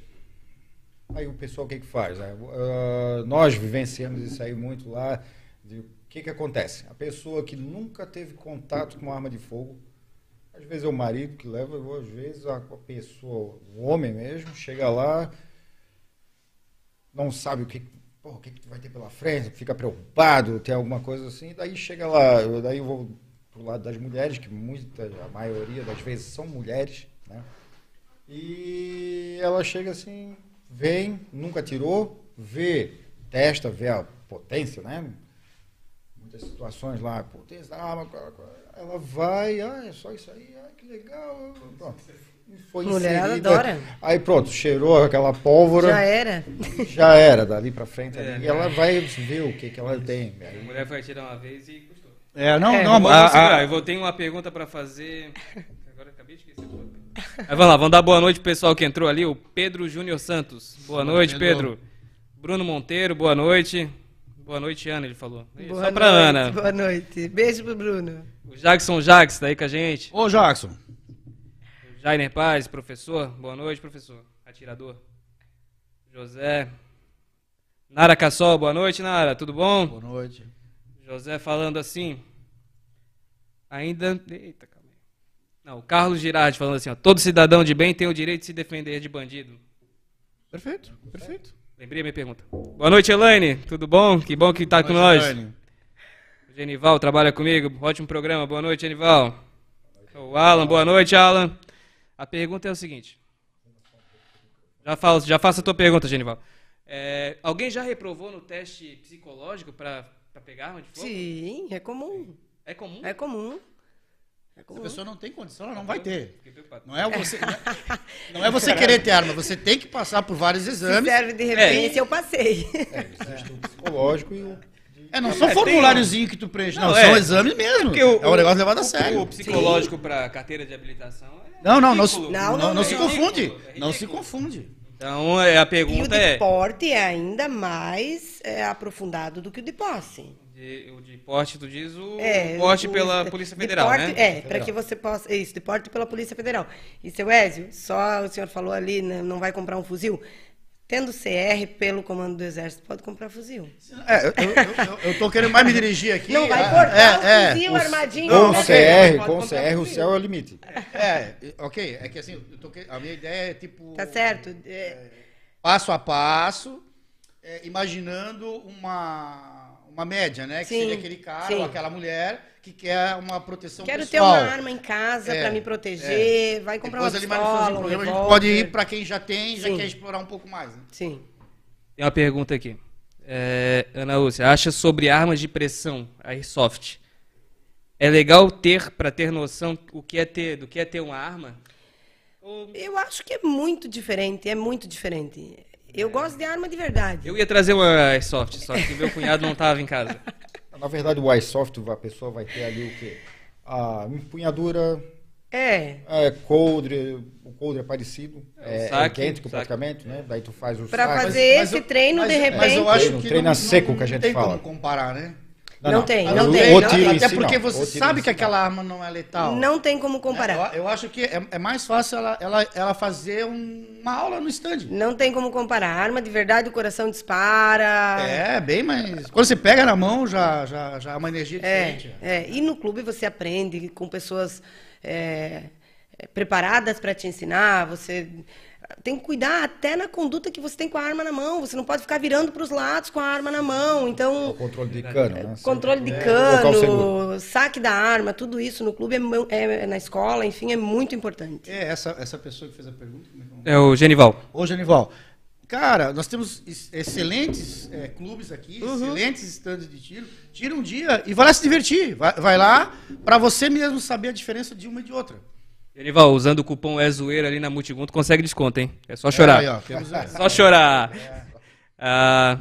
[1.15, 2.19] Aí o pessoal o que, que faz?
[2.19, 2.35] né?
[2.55, 5.23] Ah, nós vivenciamos isso aí muito lá.
[5.65, 5.85] de-
[6.17, 6.87] que, que acontece?
[6.89, 9.79] A pessoa que nunca teve contato com arma de fogo,
[10.55, 14.55] às vezes é o marido que leva, ou às vezes a pessoa, o homem mesmo,
[14.55, 15.31] chega lá,
[17.13, 17.81] não sabe o que,
[18.23, 21.77] pô, o que, que vai ter pela frente, fica preocupado, tem alguma coisa assim, daí
[21.77, 23.11] chega lá, eu, daí eu vou
[23.51, 27.45] pro lado das mulheres, que muita, a maioria das vezes são mulheres, né?
[28.27, 30.35] E ela chega assim,
[30.71, 35.13] vem, nunca tirou, vê, testa, vê a potência, né?
[36.37, 38.07] Muitas situações lá, potência da arma,
[38.77, 41.55] ela vai, ah, é só isso aí, ah, que legal.
[41.79, 41.95] Pronto.
[42.71, 43.51] Foi Mulherada inserida.
[43.51, 43.81] adora.
[44.01, 46.45] Aí pronto, cheirou aquela pólvora, Já já, era.
[47.17, 48.19] era, dali pra frente.
[48.19, 48.45] É, ali, né?
[48.45, 50.35] e ela vai ver o que, que ela tem.
[50.41, 52.11] A Aí, mulher foi atirar uma vez e custou.
[52.35, 55.33] É, não, É, não, Vou a- a- eu vou ter uma pergunta pra fazer.
[55.93, 56.65] Agora acabei de esquecer.
[56.65, 57.01] a pergunta.
[57.39, 60.19] Mas vamos lá, vamos dar boa noite pro pessoal que entrou ali, o Pedro Júnior
[60.21, 60.77] Santos.
[60.87, 61.71] Boa noite, Pedro.
[61.71, 61.79] Pedro.
[62.37, 63.91] Bruno Monteiro, boa noite.
[64.47, 65.45] Boa noite, Ana, ele falou.
[65.57, 66.53] Boa Só pra noite, Ana.
[66.53, 67.29] Boa noite.
[67.29, 68.25] Beijo pro Bruno.
[68.47, 70.09] O Jackson Jax tá aí com a gente.
[70.15, 70.71] Ô, Jackson.
[72.01, 73.27] Jainer Paz, professor.
[73.27, 74.25] Boa noite, professor.
[74.47, 75.03] Atirador.
[76.13, 76.71] José.
[77.91, 79.35] Nara Cassol, boa noite, Nara.
[79.35, 79.85] Tudo bom?
[79.85, 80.47] Boa noite.
[81.05, 82.21] José falando assim.
[83.69, 84.13] Ainda.
[84.31, 84.97] Eita, calma aí.
[85.65, 86.95] Não, o Carlos Girardi falando assim, ó.
[86.95, 89.59] Todo cidadão de bem tem o direito de se defender de bandido.
[90.49, 91.53] Perfeito, perfeito.
[91.79, 92.43] Lembrei a minha pergunta.
[92.51, 93.57] Boa noite, Elaine.
[93.57, 94.19] Tudo bom?
[94.19, 95.23] Que bom que tá com nós.
[96.49, 97.71] O Genival trabalha comigo.
[97.83, 98.47] Ótimo programa.
[98.47, 99.45] Boa noite, Genival.
[100.15, 101.55] O Alan, boa noite, Alan.
[102.17, 103.21] A pergunta é o seguinte.
[104.87, 106.43] Já, falo, já faço a tua pergunta, Genival.
[106.87, 110.09] É, alguém já reprovou no teste psicológico para
[110.47, 111.07] pegar arma de fogo?
[111.07, 112.35] Sim, é comum.
[112.65, 113.01] É comum?
[113.05, 113.61] É comum.
[114.59, 116.37] É Se a pessoa não tem condição, ela não vai ter.
[116.39, 116.85] Fiquei preocupado.
[116.87, 117.59] Não é você, não é,
[118.33, 121.05] não é você querer ter arma, você tem que passar por vários Se exames.
[121.11, 122.67] serve de referência, eu passei.
[122.73, 124.59] Existe o psicológico e o.
[125.13, 127.19] É, não são É, formuláriozinho que tu preenche, não, Não, são é.
[127.19, 127.91] exames mesmo.
[127.91, 129.27] Porque o- é um negócio levado a O sério.
[129.27, 132.39] psicológico para carteira de habilitação é Não, não, não, se- ridículo.
[132.39, 133.53] não, Não, não, não, se é confunde.
[133.75, 134.69] é Não se confunde.
[134.97, 136.37] Então, é, a E o pergunta de é...
[136.39, 140.35] porte é ainda mais é, aprofundado do que o de posse.
[140.57, 144.39] De, o de porte, tu diz o É, porte o- pela Polícia Federal, porte- né?
[144.39, 145.33] É, para que você possa.
[145.35, 146.67] Isso, de porte pela Polícia Federal.
[147.05, 150.19] E, seu Ézio, só o senhor falou ali, né, não vai comprar um fuzil.
[150.89, 153.69] Tendo CR pelo comando do Exército, pode comprar fuzil.
[154.09, 154.55] É, eu, eu,
[154.93, 156.33] eu, eu tô querendo mais me dirigir aqui.
[156.33, 157.49] Não vai Ah, cortar é, é.
[157.49, 158.29] o fuzil armadinho.
[158.33, 158.63] Com o né?
[158.63, 160.59] CR, com CR, o céu é o limite.
[160.95, 161.99] É, ok.
[162.01, 163.93] É que assim, eu tô a minha ideia é tipo.
[163.95, 164.57] Tá certo?
[164.65, 164.97] É,
[165.61, 166.83] Passo a passo,
[167.43, 170.61] é, imaginando uma, uma média, né?
[170.61, 171.55] Que Sim, seria aquele cara sim.
[171.55, 174.43] ou aquela mulher que quer uma proteção Quero ter pessoal.
[174.43, 176.63] uma arma em casa É, para me proteger.
[176.63, 178.71] Vai comprar uma Depois ali mais no finalzinho pistola, do um a gente pode ir
[178.71, 179.77] para quem já tem, já Sim.
[179.77, 180.75] quer explorar um pouco mais.
[180.75, 180.83] Né?
[180.93, 181.23] Sim.
[181.95, 182.77] Tem uma pergunta aqui.
[183.25, 187.01] É, Ana Lúcia, acha sobre armas de pressão, Airsoft,
[187.99, 191.17] é legal ter, para ter noção o que é ter, do que é ter uma
[191.17, 191.57] arma?
[192.75, 195.57] Eu acho que é muito diferente, é muito diferente.
[195.97, 197.27] Eu gosto de arma de verdade.
[197.27, 200.17] Eu ia trazer uma Airsoft, só que meu cunhado não estava em casa.
[200.79, 203.17] Na verdade, o iSoft, a pessoa vai ter ali o quê?
[203.65, 205.03] A empunhadura,
[205.51, 205.97] É.
[206.07, 209.67] é, coldre, o coldre é parecido, é, é saque, idêntico saque.
[209.67, 210.23] praticamente, né?
[210.29, 211.23] Daí tu faz o Pra saque.
[211.23, 212.59] fazer Mas esse eu- treino, mas- de repente.
[212.59, 214.59] Mas eu acho Treino- que treino não, a seco não, que a gente tem fala.
[214.59, 215.35] como comparar, né?
[215.93, 217.17] Não tem, Ah, não não tem, tem, não não, tem.
[217.17, 219.55] Até porque não, você sabe que aquela arma não é letal.
[219.57, 220.73] Não tem como comparar.
[220.75, 224.41] Eu, eu acho que é, é mais fácil ela, ela, ela fazer um- uma aula
[224.41, 224.87] no stand.
[224.91, 225.89] Não tem como comparar.
[225.97, 228.19] Arma de verdade, o coração dispara.
[228.23, 229.27] É, bem mais.
[229.29, 232.15] Quando você pega na mão, já, já, já é uma energia É, diferente.
[232.23, 232.47] é.
[232.49, 234.63] E no clube você aprende com pessoas
[235.03, 235.63] é,
[236.19, 237.87] é, preparadas para te ensinar.
[237.87, 238.27] Você
[239.03, 241.61] tem que cuidar até na conduta que você tem com a arma na mão.
[241.61, 244.05] Você não pode ficar virando para os lados com a arma na mão.
[244.05, 245.57] O Então, controle de cano, né?
[245.63, 249.17] controle de é cano, saque da arma, tudo isso no clube,
[249.49, 251.71] é é, na escola, enfim, é muito importante.
[251.71, 253.29] É, essa, essa pessoa que fez a pergunta.
[253.65, 253.81] é é o?
[253.83, 254.45] É o Genival.
[254.53, 255.13] Ô, Genival,
[255.67, 258.95] cara, nós temos ex- excelentes é, clubes aqui, Uhum.
[258.95, 260.27] excelentes estandes de tiro.
[260.53, 262.15] Tira um dia e vai lá se divertir.
[262.15, 262.95] Vai, vai lá
[263.25, 265.37] para você mesmo saber a diferença de uma e de outra.
[265.97, 268.93] Genival, usando o cupom é zoeira ali na Multigun, tu consegue desconto, hein?
[269.09, 269.65] É só chorar.
[269.65, 271.11] É, aí, ó, temos, é, Só chorar.
[271.99, 272.59] Ah,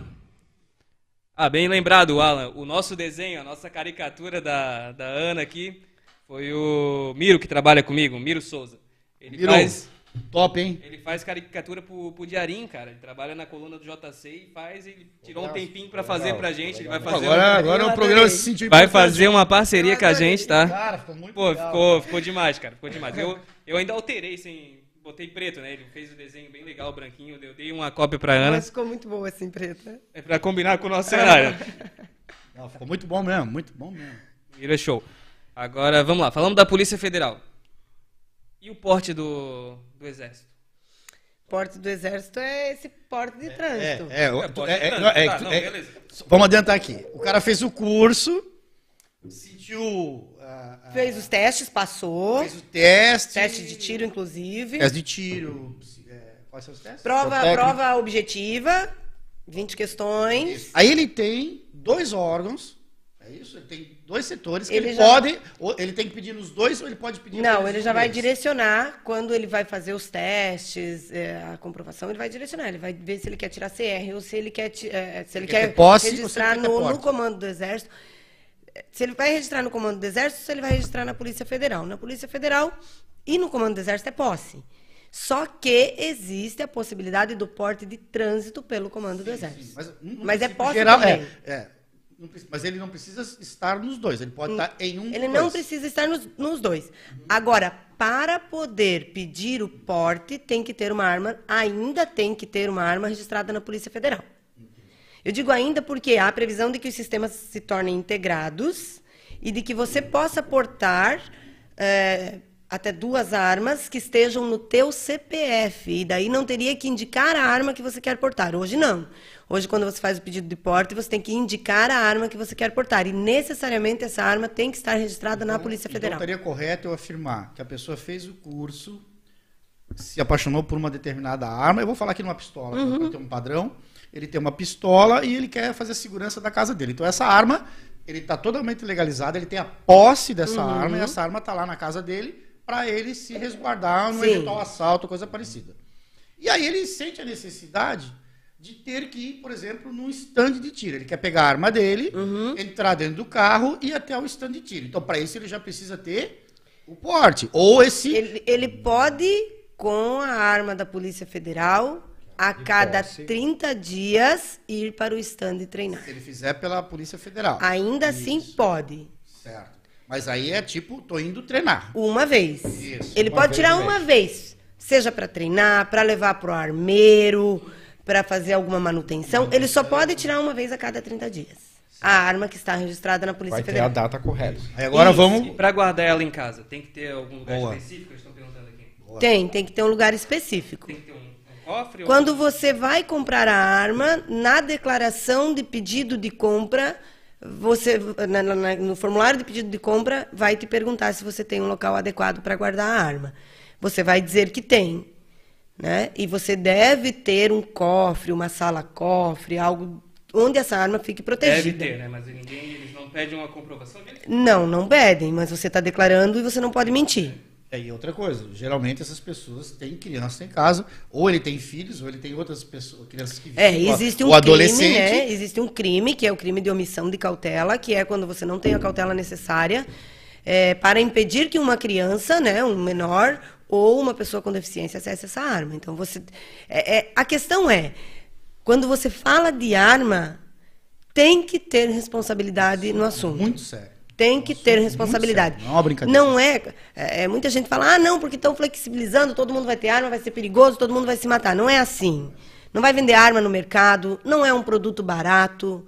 [1.36, 2.54] ah, bem lembrado, Alan.
[2.56, 5.82] O nosso desenho, a nossa caricatura da, da Ana aqui,
[6.26, 8.80] foi o Miro que trabalha comigo, Miro Souza.
[9.20, 9.52] Ele Miro.
[9.52, 9.90] faz,
[10.32, 10.80] top, hein?
[10.84, 12.92] ele faz caricatura pro, pro Diarim, cara.
[12.92, 16.40] Ele trabalha na coluna do JC e faz, ele tirou um tempinho pra fazer Legal,
[16.40, 16.80] pra gente.
[16.80, 17.14] Ele vai legal.
[17.14, 20.46] fazer, Agora, um- agora o programa se sentiu vai fazer uma parceria com a gente,
[20.48, 20.68] tá?
[20.68, 21.68] Cara, ficou muito Pô, legal.
[21.68, 22.76] ficou, ficou demais, cara.
[22.76, 23.18] Ficou demais.
[23.18, 24.84] Eu, eu ainda alterei sem.
[25.04, 25.74] Botei preto, né?
[25.74, 27.38] Ele fez o desenho bem legal, branquinho.
[27.40, 28.52] Eu dei uma cópia pra Ana.
[28.58, 30.00] Mas ficou muito boa assim, preta.
[30.12, 31.56] É pra combinar com o nosso cenário.
[32.56, 34.16] Não, ficou muito bom mesmo, muito bom mesmo.
[34.58, 35.04] Vira show.
[35.56, 36.32] Agora, vamos lá.
[36.32, 37.40] Falamos da Polícia Federal.
[38.66, 40.48] E o porte do, do Exército?
[41.48, 44.08] Porte do exército é esse porte de trânsito.
[44.10, 45.02] É, o- É, porte é, de é, trânsito.
[45.02, 45.90] não, é, Tá, não, é- beleza.
[46.26, 47.06] Vamos adiantar aqui.
[47.14, 48.44] O cara fez o curso,
[49.30, 50.36] sentiu.
[50.42, 52.40] ah, ah, Fez os testes, passou.
[52.40, 53.34] fez o teste.
[53.36, 54.80] Teste de tiro, inclusive.
[54.80, 55.80] Teste de tiro.
[56.10, 57.04] é, quais são os testes?
[57.04, 57.54] Prova, Técnico.
[57.56, 58.92] prova objetiva,
[59.48, 60.72] 20 questões.
[60.74, 62.75] Aí ele tem dois órgãos.
[63.28, 63.58] É isso?
[63.58, 65.40] Ele tem dois setores que Ele ele, já- pode.
[65.78, 68.16] ele tem que pedir nos dois ou ele pode pedir Não, ele já vai deles?
[68.22, 72.68] direcionar quando ele vai fazer os testes, é, a comprovação, ele vai direcionar.
[72.68, 75.38] Ele vai ver se ele quer tirar CR ou se ele quer, ti- é, se
[75.38, 77.90] ele Ele quer quer posse registrar ele quer ter no, no comando do Exército.
[78.92, 81.86] Se ele vai registrar no comando do Exército, se ele vai registrar na Polícia Federal.
[81.86, 82.78] Na Polícia Federal
[83.26, 84.64] e no comando do Exército é posse.
[85.10, 89.74] Só que existe a possibilidade do porte de trânsito pelo comando do Exército.
[89.74, 91.26] Mas, no Mas é posse geral, também.
[91.46, 91.75] É, é.
[92.50, 95.54] Mas ele não precisa estar nos dois, ele pode estar em um Ele não dois.
[95.54, 96.90] precisa estar nos, nos dois.
[97.28, 102.70] Agora, para poder pedir o porte, tem que ter uma arma, ainda tem que ter
[102.70, 104.24] uma arma registrada na Polícia Federal.
[105.24, 109.02] Eu digo ainda porque há a previsão de que os sistemas se tornem integrados
[109.42, 111.22] e de que você possa portar
[111.76, 115.92] eh, até duas armas que estejam no teu CPF.
[116.02, 118.56] E daí não teria que indicar a arma que você quer portar.
[118.56, 119.08] Hoje não.
[119.48, 122.36] Hoje, quando você faz o pedido de porte, você tem que indicar a arma que
[122.36, 123.06] você quer portar.
[123.06, 126.18] E necessariamente essa arma tem que estar registrada na Polícia Federal.
[126.18, 129.00] Então estaria correto eu afirmar que a pessoa fez o curso,
[129.96, 131.82] se apaixonou por uma determinada arma.
[131.82, 133.00] Eu vou falar aqui numa pistola, Uhum.
[133.00, 133.74] para ter um padrão.
[134.12, 136.94] Ele tem uma pistola e ele quer fazer a segurança da casa dele.
[136.94, 137.66] Então essa arma,
[138.08, 140.70] ele está totalmente legalizada, ele tem a posse dessa Uhum.
[140.70, 144.60] arma e essa arma está lá na casa dele para ele se resguardar num eventual
[144.60, 145.76] assalto, coisa parecida.
[146.38, 148.12] E aí ele sente a necessidade
[148.60, 150.98] de ter que ir, por exemplo, num stand de tiro.
[150.98, 152.58] Ele quer pegar a arma dele, Uhum.
[152.58, 154.86] entrar dentro do carro e ir até o stand de tiro.
[154.88, 156.48] Então, para isso, ele já precisa ter
[156.88, 157.48] o porte.
[157.54, 158.14] Ou esse.
[158.16, 159.30] Ele, ele pode,
[159.78, 163.24] com a arma da Polícia Federal, a De cada posse.
[163.26, 166.04] 30 dias, ir para o stand e treinar.
[166.04, 167.60] Se ele fizer pela Polícia Federal.
[167.62, 169.08] Ainda assim, Isso, pode.
[169.44, 169.76] Certo.
[170.08, 171.90] Mas aí é tipo, tô indo treinar.
[171.96, 172.64] Uma vez.
[172.64, 174.56] Isso, Ele uma pode vez tirar uma vez.
[174.78, 177.62] Seja para treinar, para levar para o armeiro,
[178.06, 179.50] para fazer alguma manutenção.
[179.52, 181.76] Ele só pode tirar uma vez a cada 30 dias.
[182.00, 183.90] A arma que está registrada na Polícia Vai ter a Federal.
[183.90, 184.62] data correta.
[184.78, 185.18] Aí agora Isso.
[185.18, 185.56] vamos.
[185.56, 187.76] Pra guardar ela em casa, tem que ter algum lugar Boa.
[187.76, 188.12] específico?
[188.12, 189.20] Eles estão perguntando aqui.
[189.20, 190.86] Tem, tem que ter um lugar específico.
[190.86, 192.04] Tem que ter um, um cofre?
[192.04, 196.96] ou- Quando você vai comprar a arma, na declaração de pedido de compra,
[197.60, 201.62] você na- na- no formulário de pedido de compra vai te perguntar se você tem
[201.62, 203.34] um local adequado para guardar a arma.
[203.80, 205.06] Você vai dizer que tem,
[205.78, 206.10] né?
[206.16, 210.04] E você deve ter um cofre, uma sala cofre, algo
[210.34, 211.78] onde essa arma fique protegida.
[211.78, 212.08] Deve ter, né?
[212.08, 214.22] Mas ninguém, eles não pedem uma comprovação disso.
[214.28, 217.34] Não, não pedem, mas você está declarando e você não pode mentir.
[217.76, 222.02] É, e outra coisa, geralmente essas pessoas têm criança em casa, ou ele tem filhos,
[222.02, 225.12] ou ele tem outras pessoas, crianças que É, existe o um crime, adolescente.
[225.12, 225.30] né?
[225.30, 228.46] Existe um crime, que é o crime de omissão de cautela, que é quando você
[228.46, 229.86] não tem a cautela necessária
[230.46, 235.26] é, para impedir que uma criança, né, um menor ou uma pessoa com deficiência acesse
[235.26, 235.76] essa arma.
[235.76, 236.22] Então você,
[236.70, 237.94] é- é- a questão é,
[238.64, 240.40] quando você fala de arma,
[241.14, 243.38] tem que ter responsabilidade no assunto.
[243.42, 243.95] Muito sério.
[244.18, 245.56] Tem que ter responsabilidade.
[245.56, 246.20] sério, não é uma brincadeira.
[246.20, 246.62] Não é,
[246.96, 250.10] é, é, Muita gente fala, ah, não, porque estão flexibilizando, todo mundo vai ter arma,
[250.10, 251.56] vai ser perigoso, todo mundo vai se matar.
[251.56, 252.32] Não é assim.
[252.74, 255.86] Não vai vender arma no mercado, não é um produto barato.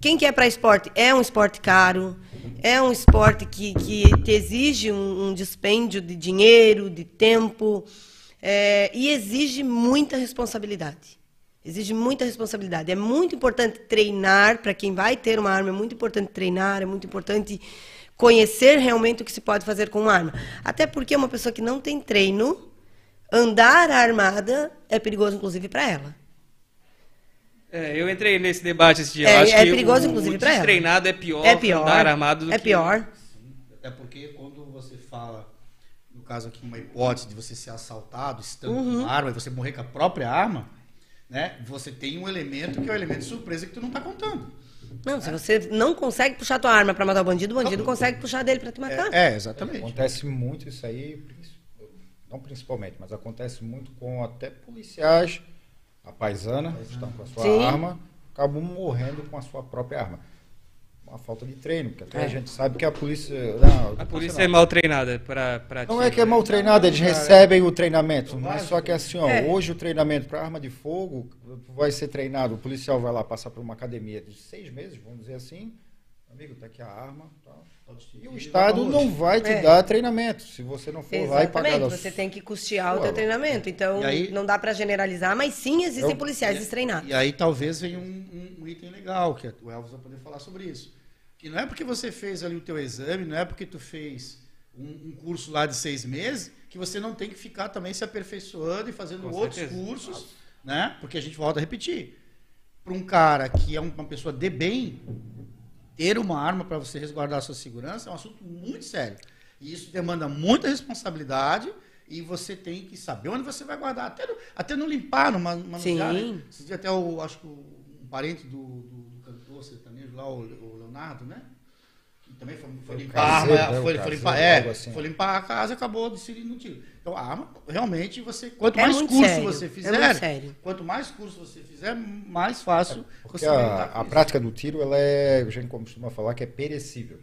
[0.00, 2.16] Quem quer para esporte é um esporte caro,
[2.62, 7.84] é um esporte que, que te exige um, um dispêndio de dinheiro, de tempo,
[8.40, 11.17] é, e exige muita responsabilidade.
[11.68, 12.90] Exige muita responsabilidade.
[12.90, 16.86] É muito importante treinar, para quem vai ter uma arma, é muito importante treinar, é
[16.86, 17.60] muito importante
[18.16, 20.32] conhecer realmente o que se pode fazer com uma arma.
[20.64, 22.58] Até porque uma pessoa que não tem treino,
[23.30, 26.16] andar armada é perigoso, inclusive, para ela.
[27.70, 29.28] É, eu entrei nesse debate esse dia.
[29.28, 30.56] É, eu acho é que perigoso, o, inclusive, o pra ela.
[30.56, 31.82] destreinado é pior, É pior.
[31.82, 32.64] andar armado do é que...
[32.64, 33.06] pior.
[33.74, 35.46] Até porque quando você fala,
[36.14, 39.00] no caso aqui, uma hipótese de você ser assaltado, estando com Uhum.
[39.02, 40.77] uma arma, e você morrer com a própria arma,
[41.28, 41.56] né?
[41.66, 44.52] Você tem um elemento que é o elemento de surpresa que tu não tá contando.
[45.04, 48.20] Não, se você não consegue puxar tua arma para matar o bandido, o bandido consegue
[48.20, 49.12] puxar dele para te matar.
[49.12, 49.78] É, é, exatamente.
[49.78, 51.22] Acontece muito isso aí,
[52.30, 55.40] não principalmente, mas acontece muito com até policiais,
[56.02, 57.64] a paisana, estão com a sua Sim.
[57.64, 58.00] arma,
[58.32, 60.20] acabam morrendo com a sua própria arma.
[61.08, 62.24] Uma falta de treino, porque até É.
[62.26, 63.56] a gente sabe que a polícia.
[63.56, 64.44] Não, A polícia não.
[64.44, 68.36] é mal treinada pra Não é que é mal treinado, eles recebem o treinamento.
[68.38, 69.42] Mas só que assim, ó, É.
[69.46, 71.30] hoje o treinamento para arma de fogo
[71.74, 72.56] vai ser treinado.
[72.56, 75.72] O policial vai lá passar por uma academia de seis meses, vamos dizer assim.
[76.30, 77.24] Amigo, tá aqui a arma.
[77.42, 77.64] tal.
[78.22, 79.62] E o Estado não vai te É.
[79.62, 81.68] dar treinamento se você não for lá e pagar.
[81.70, 83.66] Exatamente, da- você tem que custear o teu treinamento.
[83.70, 87.08] Então, E aí- não dá para generalizar, mas sim existem Eu- policiais estreinados.
[87.08, 90.38] E aí talvez venha um, um- um item legal, que o Elvis vai poder falar
[90.38, 90.92] sobre isso.
[91.38, 94.42] Que não é porque você fez ali o teu exame, não é porque tu fez
[94.76, 98.02] um, um curso lá de seis meses, que você não tem que ficar também se
[98.04, 99.80] aperfeiçoando e fazendo Com outros certeza.
[99.82, 100.26] cursos,
[100.64, 100.96] né?
[101.00, 102.18] Porque a gente volta a repetir.
[102.84, 105.00] Para um cara que é um- uma pessoa de bem,
[105.96, 109.16] ter uma arma para você resguardar a sua segurança é um assunto muito sério.
[109.60, 111.72] E isso demanda muita responsabilidade
[112.08, 114.06] e você tem que saber onde você vai guardar.
[114.06, 115.92] Até no, até no limpar, numa, numa Sim.
[115.94, 116.42] lugar, né?
[116.72, 120.42] Até o, acho que um parente do, do, do cantor sertanejo lá, o
[120.98, 121.40] Leonardo, né?
[122.22, 124.70] Que também foi, foi o limpar a arma, né, o foi, foi limpar, é, algo
[124.70, 124.92] assim.
[124.92, 126.82] foi limpar a casa, acabou decidindo um tiro.
[127.00, 130.56] Então a arma, realmente, você, quanto É mais curso sério, você é fizer, sério.
[130.60, 135.40] quanto mais curso você fizer, mais fácil você a, a prática do tiro, ela é,
[135.40, 137.18] a gente costuma falar que é perecível.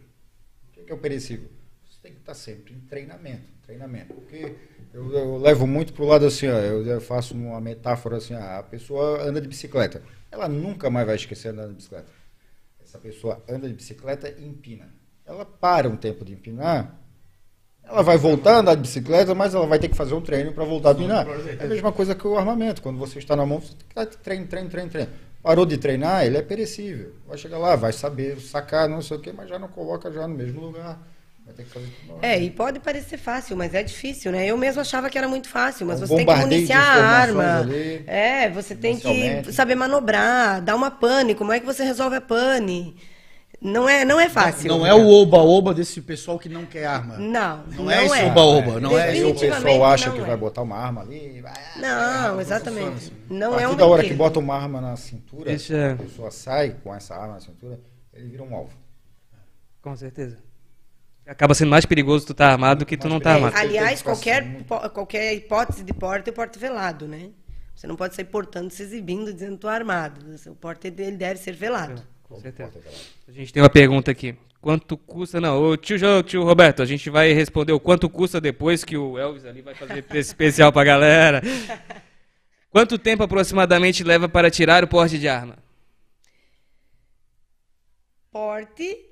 [0.68, 1.50] O que é, que é o perecível?
[1.88, 4.12] Você tem que estar sempre em treinamento, treinamento.
[4.12, 4.56] Porque
[4.92, 8.58] eu, eu levo muito pro lado assim, ó, eu, eu faço uma metáfora assim, ó,
[8.58, 12.15] a pessoa anda de bicicleta, ela nunca mais vai esquecer andar de bicicleta.
[12.96, 14.88] Essa pessoa anda de bicicleta e empina.
[15.26, 16.98] Ela para um tempo de empinar,
[17.84, 20.52] ela vai voltar a andar de bicicleta, mas ela vai ter que fazer um treino
[20.52, 21.26] para voltar a empinar.
[21.60, 22.80] É a mesma coisa que o armamento.
[22.80, 25.10] Quando você está na mão, você tem que treino, treino, treino, treino.
[25.42, 27.12] Parou de treinar, ele é perecível.
[27.26, 30.26] Vai chegar lá, vai saber sacar, não sei o quê, mas já não coloca já
[30.26, 30.98] no mesmo lugar.
[31.46, 32.26] Vai ter que fazer tudo novamente.
[32.32, 34.44] É, e pode parecer fácil, mas é difícil, né?
[34.46, 37.06] Eu mesmo achava que era muito fácil, mas É um você tem que municiar a
[37.08, 37.58] arma.
[37.60, 41.34] ali, é, você tem que saber manobrar, dar uma pane.
[41.36, 42.96] Como é que você resolve a pane?
[43.58, 44.68] Não é, não é fácil.
[44.68, 47.16] Não é o oba-oba desse pessoal que não quer arma.
[47.16, 50.24] Não, Não é esse oba-oba, não é o pessoal acha não que é.
[50.26, 51.40] vai botar uma arma ali.
[51.40, 52.96] Vai, Não, funciona exatamente.
[52.96, 53.12] assim.
[53.30, 56.30] Não a é um da hora que bota uma arma na cintura, Deixa- a pessoa
[56.30, 57.80] sai com essa arma na cintura,
[58.12, 58.76] ele vira um alvo.
[59.80, 60.36] Com certeza.
[61.26, 63.56] Acaba sendo mais perigoso tu tá armado do que tu não tá É, armado.
[63.56, 67.30] ali- Aliás, qualquer, po- qualquer hipótese de porte é porte velado, né?
[67.74, 70.20] Você não pode sair portando, se exibindo, dizendo que tô armado.
[70.46, 72.02] O porte dele deve ser velado.
[72.22, 72.70] Com Todo certeza.
[72.70, 72.88] porta.
[73.28, 74.36] A gente tem uma pergunta aqui.
[74.60, 75.40] Quanto custa?
[75.40, 78.96] Não, ô, tio, Jo- tio Roberto, a gente vai responder o quanto custa depois que
[78.96, 81.42] o Elvis ali vai fazer preço especial pra galera.
[82.70, 85.56] Quanto tempo aproximadamente leva para tirar o porte de arma?
[88.30, 89.05] Porte.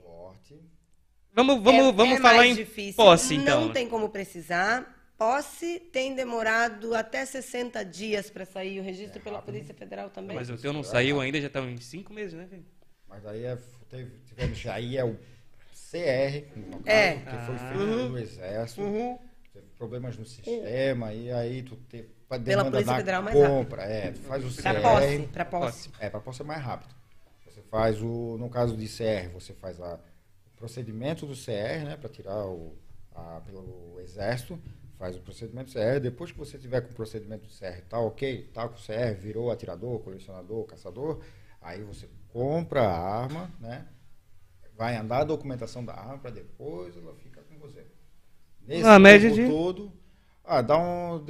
[1.34, 2.94] Vamos, vamos, é, vamos é falar mais em difícil.
[2.94, 3.62] posse, então.
[3.66, 4.92] Não tem como precisar.
[5.18, 10.36] Posse tem demorado até 60 dias para sair o registro pela Polícia Federal também.
[10.36, 12.64] Mas o teu não saiu ainda, já estão em cinco meses, né, filho?
[13.08, 13.56] Mas aí é,
[13.88, 15.14] teve, tivemos, aí é o
[15.72, 17.14] CR, no caso, É.
[17.16, 17.58] que foi Ah.
[17.58, 18.80] feito pelo Exército.
[18.82, 19.18] Uhum.
[19.52, 23.82] Teve problemas no sistema, e aí tu te, pra Pela demanda Polícia Federal mais compra,
[23.84, 24.80] é, tu faz o Pra CR.
[24.82, 25.90] posse, pra posse.
[26.00, 26.92] É, para posse é mais rápido.
[27.46, 30.00] Você faz o, no caso de CR, você faz a,
[30.64, 32.74] procedimento do CR, né, para tirar o,
[33.14, 34.58] a, pelo Exército,
[34.98, 37.98] faz o procedimento do CR, depois que você tiver com o procedimento do CR, tá
[38.00, 41.22] ok, tá com o CR, virou atirador, colecionador, caçador,
[41.60, 43.86] aí você compra a arma, né,
[44.74, 47.86] vai andar a documentação da arma para depois ela fica com você.
[48.66, 49.92] Nesse média tempo de- todo,
[50.42, 51.22] ah, dá um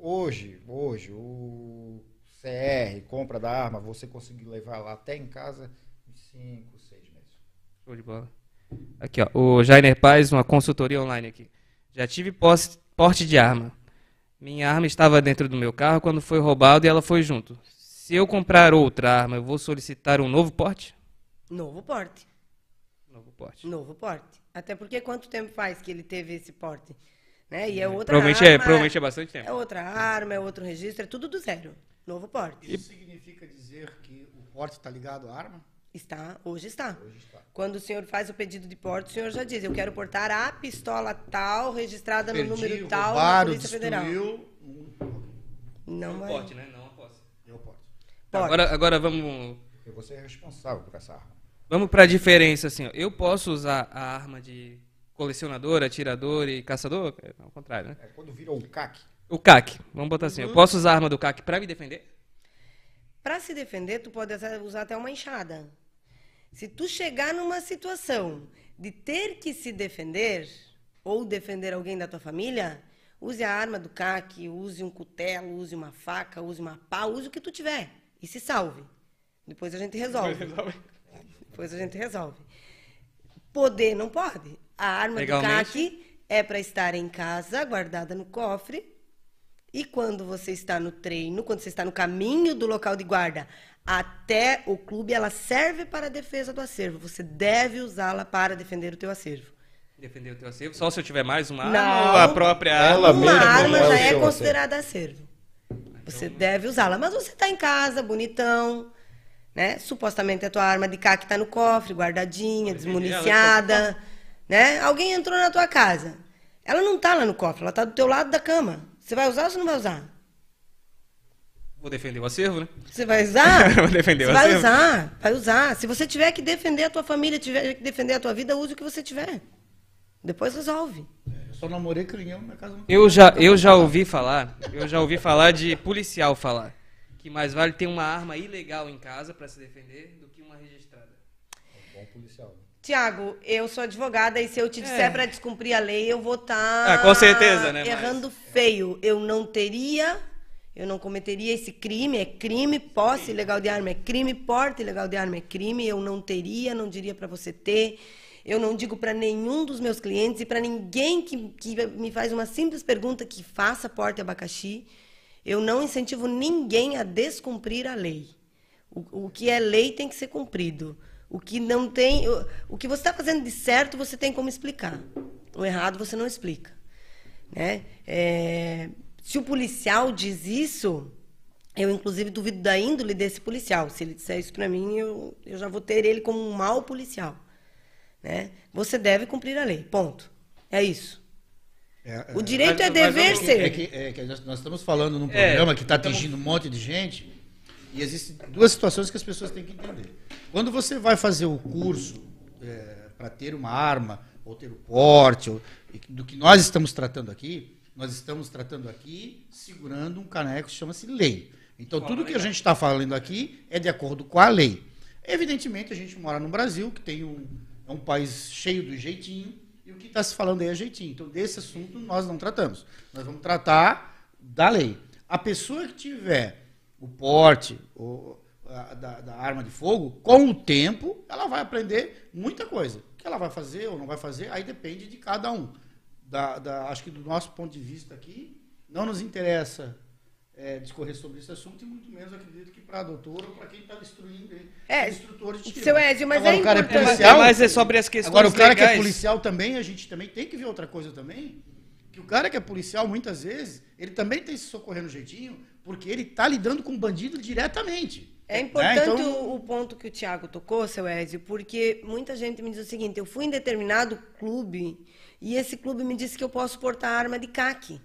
[0.00, 2.02] hoje, hoje o
[2.40, 5.70] CR, compra da arma, você conseguir levar lá até em casa
[6.08, 7.38] em 5, 6 meses.
[7.84, 8.39] Show de bola.
[8.98, 9.28] Aqui, ó.
[9.34, 11.50] O Jainer Paz, uma consultoria online aqui.
[11.92, 13.72] Já tive posse- porte de arma.
[14.40, 17.58] Minha arma estava dentro do meu carro quando foi roubado e ela foi junto.
[17.64, 20.94] Se eu comprar outra arma, eu vou solicitar um novo porte?
[21.50, 22.26] Novo porte.
[23.12, 23.66] Novo porte.
[23.66, 24.40] Novo porte.
[24.54, 26.94] Até porque quanto tempo faz que ele teve esse porte?
[27.50, 27.68] Né?
[27.70, 28.54] E é outra Provavelmente arma.
[28.54, 29.48] é, provavelmente é bastante tempo.
[29.48, 31.74] É outra arma, é outro registro, é tudo do zero.
[32.06, 32.72] Novo porte.
[32.72, 35.60] Isso significa dizer que o porte está ligado à arma?
[35.92, 36.96] Está, hoje está.
[37.52, 40.30] Quando o senhor faz o pedido de porte, o senhor já diz, eu quero portar
[40.30, 44.04] a pistola tal, registrada no Perdi, número tal, na Polícia Federal.
[44.04, 45.20] destruiu, um-
[45.86, 46.28] Não vai.
[46.28, 46.68] Porte, né?
[46.72, 47.20] Não a posse.
[47.44, 47.80] deu porte.
[48.30, 48.44] Porte.
[48.44, 51.36] Agora, agora vamos, Porque você é responsável por essa arma.
[51.68, 52.86] vamos para a diferença assim.
[52.86, 52.90] ó.
[52.94, 54.78] Eu posso usar a arma de
[55.14, 57.14] colecionador, atirador e caçador?
[57.20, 57.96] É ao contrário, né?
[58.00, 60.42] É, quando vira o CAC, O CAC, vamos botar assim.
[60.42, 60.48] Uhum.
[60.50, 62.06] Eu posso usar a arma do CAC para me defender?
[63.22, 64.32] Para se defender, tu pode
[64.64, 65.68] usar até uma enxada.
[66.52, 70.48] Se tu chegar numa situação de ter que se defender
[71.04, 72.82] ou defender alguém da tua família,
[73.20, 77.28] use a arma do CAC, use um cutelo, use uma faca, use uma pá, use
[77.28, 77.90] o que tu tiver
[78.22, 78.82] e se salve.
[79.46, 80.46] Depois a gente resolve.
[81.50, 82.40] Depois a gente resolve.
[83.52, 84.58] Poder não pode.
[84.76, 85.48] A arma Legalmente.
[85.48, 88.96] do CAC é para estar em casa, guardada no cofre.
[89.72, 93.46] E quando você está no treino, quando você está no caminho do local de guarda
[93.86, 96.98] até o clube, ela serve para a defesa do acervo.
[96.98, 99.46] Você deve usá-la para defender o teu acervo.
[99.98, 100.74] Defender o teu acervo?
[100.74, 101.78] Só se eu tiver mais uma Não.
[101.78, 103.20] arma a própria Ela arma?
[103.20, 105.28] Uma mesma arma é já é considerada acervo.
[106.04, 106.98] Você deve usá-la.
[106.98, 108.90] Mas você está em casa, bonitão,
[109.54, 109.78] né?
[109.78, 113.96] Supostamente a tua arma de cá que está no cofre, guardadinha, desmuniciada,
[114.48, 114.80] né?
[114.80, 116.16] Alguém entrou na tua casa.
[116.64, 118.88] Ela não está lá no cofre, ela está do teu lado da cama.
[118.98, 120.04] Você vai usar ou você não vai usar?
[121.80, 122.68] Vou defender o acervo, né?
[122.90, 123.72] Você vai usar?
[123.74, 124.58] Vou defender Você o vai acervo.
[124.58, 125.76] usar, vai usar.
[125.76, 128.74] Se você tiver que defender a tua família, tiver que defender a tua vida, use
[128.74, 129.40] o que você tiver.
[130.22, 131.06] Depois resolve.
[131.48, 135.00] Eu só namorei criança, minha casa não Eu já, eu já ouvi falar, eu já
[135.00, 136.74] ouvi falar de policial falar
[137.18, 140.56] que mais vale ter uma arma ilegal em casa para se defender do que uma
[140.56, 141.08] registrada.
[141.74, 142.54] é um bom policial.
[142.82, 145.10] Tiago, eu sou advogada e se eu te disser É.
[145.10, 148.98] pra descumprir a lei, eu vou estar Ah, com certeza, né, mas- errando feio.
[149.02, 150.18] Eu não teria,
[150.80, 155.06] eu não cometeria esse crime, é crime, posse ilegal de arma é crime, porte ilegal
[155.06, 158.00] de arma é crime, eu não teria, não diria pra você ter.
[158.46, 162.32] Eu não digo pra nenhum dos meus clientes e pra ninguém que, que me faz
[162.32, 164.86] uma simples pergunta que faça porte abacaxi.
[165.44, 168.30] Eu não incentivo ninguém a descumprir a lei.
[168.90, 170.96] O, o que é lei tem que ser cumprido.
[171.28, 174.48] O que não tem, o, o que você está fazendo de certo, você tem como
[174.48, 174.98] explicar.
[175.54, 176.72] O errado você não explica,
[177.54, 177.82] né?
[178.06, 178.88] É,
[179.22, 181.10] se o policial diz isso,
[181.76, 183.88] eu inclusive duvido da índole desse policial.
[183.90, 186.82] Se ele disser isso para mim, eu, eu já vou ter ele como um mau
[186.82, 187.36] policial,
[188.22, 188.50] né?
[188.72, 189.82] Você deve cumprir a lei.
[189.84, 190.30] Ponto.
[190.70, 191.20] É isso.
[192.04, 193.60] É, O é, direito mas- é mas dever vamos- ser.
[193.60, 196.36] É que, é que nós, nós estamos falando num É, programa que está estamos- atingindo
[196.36, 197.30] um monte de gente
[197.92, 200.10] e existem duas situações que as pessoas têm que entender.
[200.50, 202.20] Quando você vai fazer o curso
[203.18, 205.60] para ter uma arma ou ter o porte, ou-
[206.08, 211.06] do que nós estamos tratando aqui, nós estamos tratando aqui segurando um caneco que chama-se
[211.06, 211.52] lei.
[211.78, 214.82] Então, tudo que a gente está falando aqui é de acordo com a lei.
[215.22, 217.46] Evidentemente, a gente mora no Brasil, que tem um,
[217.86, 219.52] é um país cheio do jeitinho,
[219.84, 221.10] e o que está se falando aí é jeitinho.
[221.10, 222.86] Então, desse assunto nós não tratamos.
[223.12, 224.96] Nós vamos tratar da lei.
[225.28, 226.56] A pessoa que tiver
[226.98, 232.30] o porte ou, a- da, da arma de fogo, com o tempo, ela vai aprender
[232.32, 232.98] muita coisa.
[232.98, 235.68] O que ela vai fazer ou não vai fazer, aí depende de cada um.
[236.30, 238.56] Da, da- acho que do nosso ponto de vista aqui,
[238.88, 239.96] não nos interessa
[240.56, 243.66] é, discorrer sobre esse assunto e muito menos acredito que para a doutora ou para
[243.66, 244.54] quem está instruindo,
[244.88, 245.82] É, instrutor de tiro.
[245.84, 248.30] seu Ezio, mas Agora, é o cara é importante- policial, Mas é sobre as questões
[248.30, 249.00] Agora, o cara que é legais.
[249.00, 251.62] policial também, a gente também tem que ver outra coisa também.
[252.12, 255.08] Que o cara que é policial, muitas vezes, ele também tem que se socorrer no
[255.08, 258.28] jeitinho, porque ele está lidando com o bandido diretamente.
[258.46, 259.14] É importante Né?
[259.14, 262.80] Então, o, o ponto que o Tiago tocou, seu Ezio, porque muita gente me diz
[262.80, 264.98] o seguinte: eu fui em determinado clube
[265.40, 268.00] e esse clube me disse que eu posso portar arma de caque.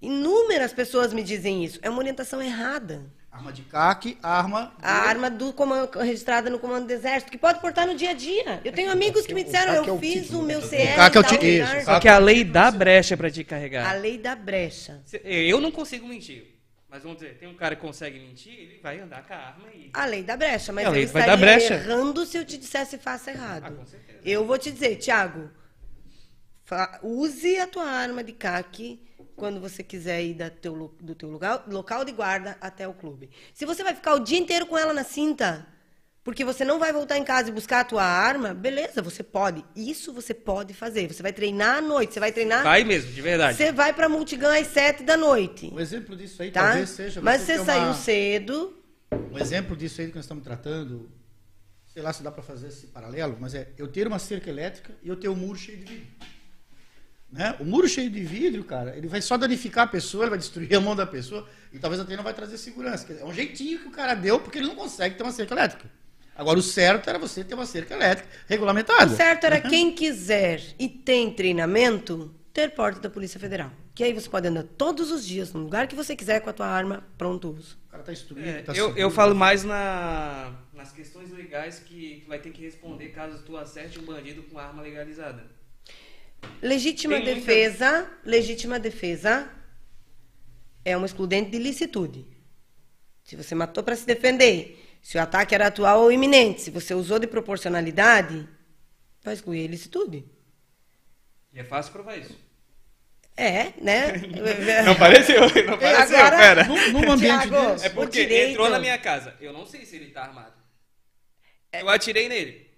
[0.00, 1.78] Inúmeras pessoas me dizem isso.
[1.82, 3.10] É uma orientação errada.
[3.30, 4.74] Arma de caque, arma.
[4.82, 8.12] A arma do comando, registrada no comando do exército, que pode portar no dia a
[8.12, 8.60] dia.
[8.62, 10.66] Eu tenho amigos que me disseram, é eu o fiz título, o meu né?
[10.66, 10.92] CR.
[10.92, 13.88] O CAC é o isso, Só que a lei dá brecha pra te carregar.
[13.88, 15.02] A lei da brecha.
[15.24, 16.51] Eu não consigo mentir.
[16.92, 19.68] Mas vamos dizer, tem um cara que consegue mentir, ele vai andar com a arma
[19.72, 19.88] e.
[19.94, 21.72] A lei da brecha, mas É, a lei eu vai estaria brecha.
[21.74, 23.64] errando se eu te dissesse faça errado.
[23.64, 24.18] Ah, com certeza.
[24.22, 25.50] eu vou te dizer, Tiago,
[27.02, 29.02] use a tua arma de caque
[29.34, 33.30] quando você quiser ir da teu, do teu lugar, local de guarda até o clube.
[33.54, 35.66] Se você vai ficar o dia inteiro com ela na cinta,
[36.24, 39.64] porque você não vai voltar em casa e buscar a tua arma, beleza, você pode.
[39.74, 41.12] Isso você pode fazer.
[41.12, 42.62] Você vai treinar à noite, você vai treinar...
[42.62, 43.56] Vai mesmo, de verdade.
[43.56, 46.62] Você vai pra Multigun às sete da noite, Um exemplo disso aí tá?
[46.68, 47.20] talvez seja.
[47.20, 48.78] Mas você uma- saiu cedo...
[49.30, 51.10] Um exemplo disso aí que nós estamos tratando,
[51.92, 54.94] sei lá se dá para fazer esse paralelo, mas é eu ter uma cerca elétrica
[55.02, 56.06] e eu ter um muro cheio de vidro.
[57.30, 57.56] Né?
[57.58, 60.74] O muro cheio de vidro, cara, ele vai só danificar a pessoa, ele vai destruir
[60.74, 63.06] a mão da pessoa e talvez até não vai trazer segurança.
[63.06, 65.32] Quer dizer, É um jeitinho que o cara deu porque ele não consegue ter uma
[65.32, 65.90] cerca elétrica.
[66.34, 69.12] Agora, o certo era você ter uma cerca elétrica regulamentada.
[69.12, 73.70] O certo era quem quiser e tem treinamento, ter porte da Polícia Federal.
[73.94, 76.52] Que aí você pode andar todos os dias, no lugar que você quiser, com a
[76.52, 77.78] tua arma pronto uso.
[77.86, 78.98] O cara tá instruído, É, tá eu, seguro.
[78.98, 83.54] eu falo mais na, nas questões legais que tu vai ter que responder caso tu
[83.56, 85.44] acerte um bandido com arma legalizada.
[86.62, 89.48] Legítima Tem muita- defesa, legítima defesa
[90.84, 92.26] é uma excludente de licitude.
[93.22, 96.94] Se você matou para se defender, se o ataque era atual ou iminente, se você
[96.94, 98.48] usou de proporcionalidade,
[99.22, 100.24] vai excluir a ilicitude.
[101.52, 102.34] E é fácil provar isso.
[103.36, 104.12] É, né?
[104.84, 106.64] Não pareceu, não pareceu, Agora- pera.
[106.64, 109.34] Num, num ambiente desse, É porque direito- entrou na minha casa.
[109.40, 110.52] Eu não sei se ele tá armado.
[111.72, 112.70] Eu atirei nele.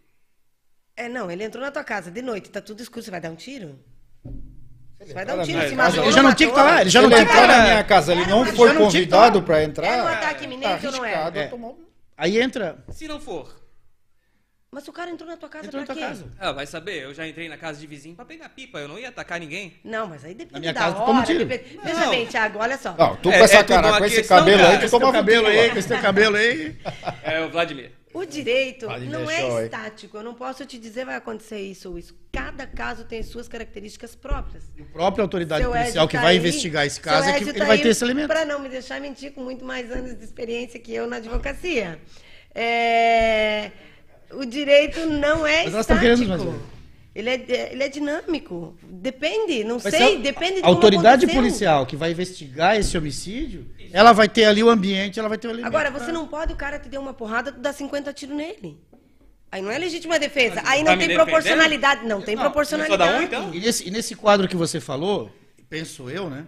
[0.96, 3.30] É, não, ele entrou na tua casa de noite, tá tudo escuro, você vai dar
[3.32, 3.80] um tiro?
[5.00, 6.80] Você vai dar entrar um tiro, casa, matou, ele já não tinha que estar lá,
[6.80, 9.56] ele já não tinha que entrar estar na minha casa, ele não foi convidado para
[9.58, 10.12] Era um entrar.
[10.12, 11.12] ataque iminente ou não é?
[11.34, 11.50] É.
[12.16, 12.84] Aí entra.
[12.90, 13.62] Se não for,
[14.70, 16.20] Mas o cara entrou na tua casa Entrou pra na tua quê?
[16.20, 16.32] casa.
[16.38, 18.98] ah, vai saber, eu já entrei na casa de vizinho pra pegar pipa, eu não
[18.98, 19.78] ia atacar ninguém.
[19.84, 21.06] Não, mas aí depende Na minha da casa tu hora.
[21.06, 21.44] toma um tiro.
[21.44, 22.10] depende- Veja Não.
[22.10, 22.92] bem, Thiago, olha só.
[22.96, 24.78] Não, tu É- com essa é tudo cara, uma com esse questão, cabelo aí, Com
[24.78, 26.76] tu esse tomava um cabelo aí, com esse teu cabelo aí.
[27.22, 27.92] É o Vladimir.
[28.14, 29.64] O direito Pode não é hein?
[29.64, 30.16] estático.
[30.16, 32.16] Eu não posso te dizer vai acontecer isso ou isso.
[32.32, 34.62] Cada caso tem suas características próprias.
[34.78, 37.52] E a própria autoridade Seu policial que tá vai aí- investigar esse caso é que
[37.52, 38.28] tá vai ter esse elemento.
[38.28, 41.98] Pra não me deixar mentir com muito mais anos de experiência que eu na advocacia.
[42.54, 43.72] É,
[44.30, 46.54] O direito não é Mas nós estamos querendo estático.
[47.14, 48.76] Ele é, ele é dinâmico.
[48.82, 51.40] Depende, não Vai sei, ser depende de a autoridade aconteceu.
[51.42, 55.46] policial que vai investigar esse homicídio, ela vai ter ali o ambiente, ela vai ter
[55.46, 55.66] o elemento.
[55.68, 58.36] Agora, você pra- não pode, o cara te deu uma porrada, tu dá 50 tiros
[58.36, 58.80] nele.
[59.52, 60.56] Aí não é legítima defesa.
[60.56, 62.04] Mas Aí tá não me tem proporcionalidade.
[62.06, 63.02] Não tem Não, proporcionalidade.
[63.14, 63.54] a um, então?
[63.54, 65.30] E nesse, e nesse quadro que você falou,
[65.70, 66.46] penso eu, né?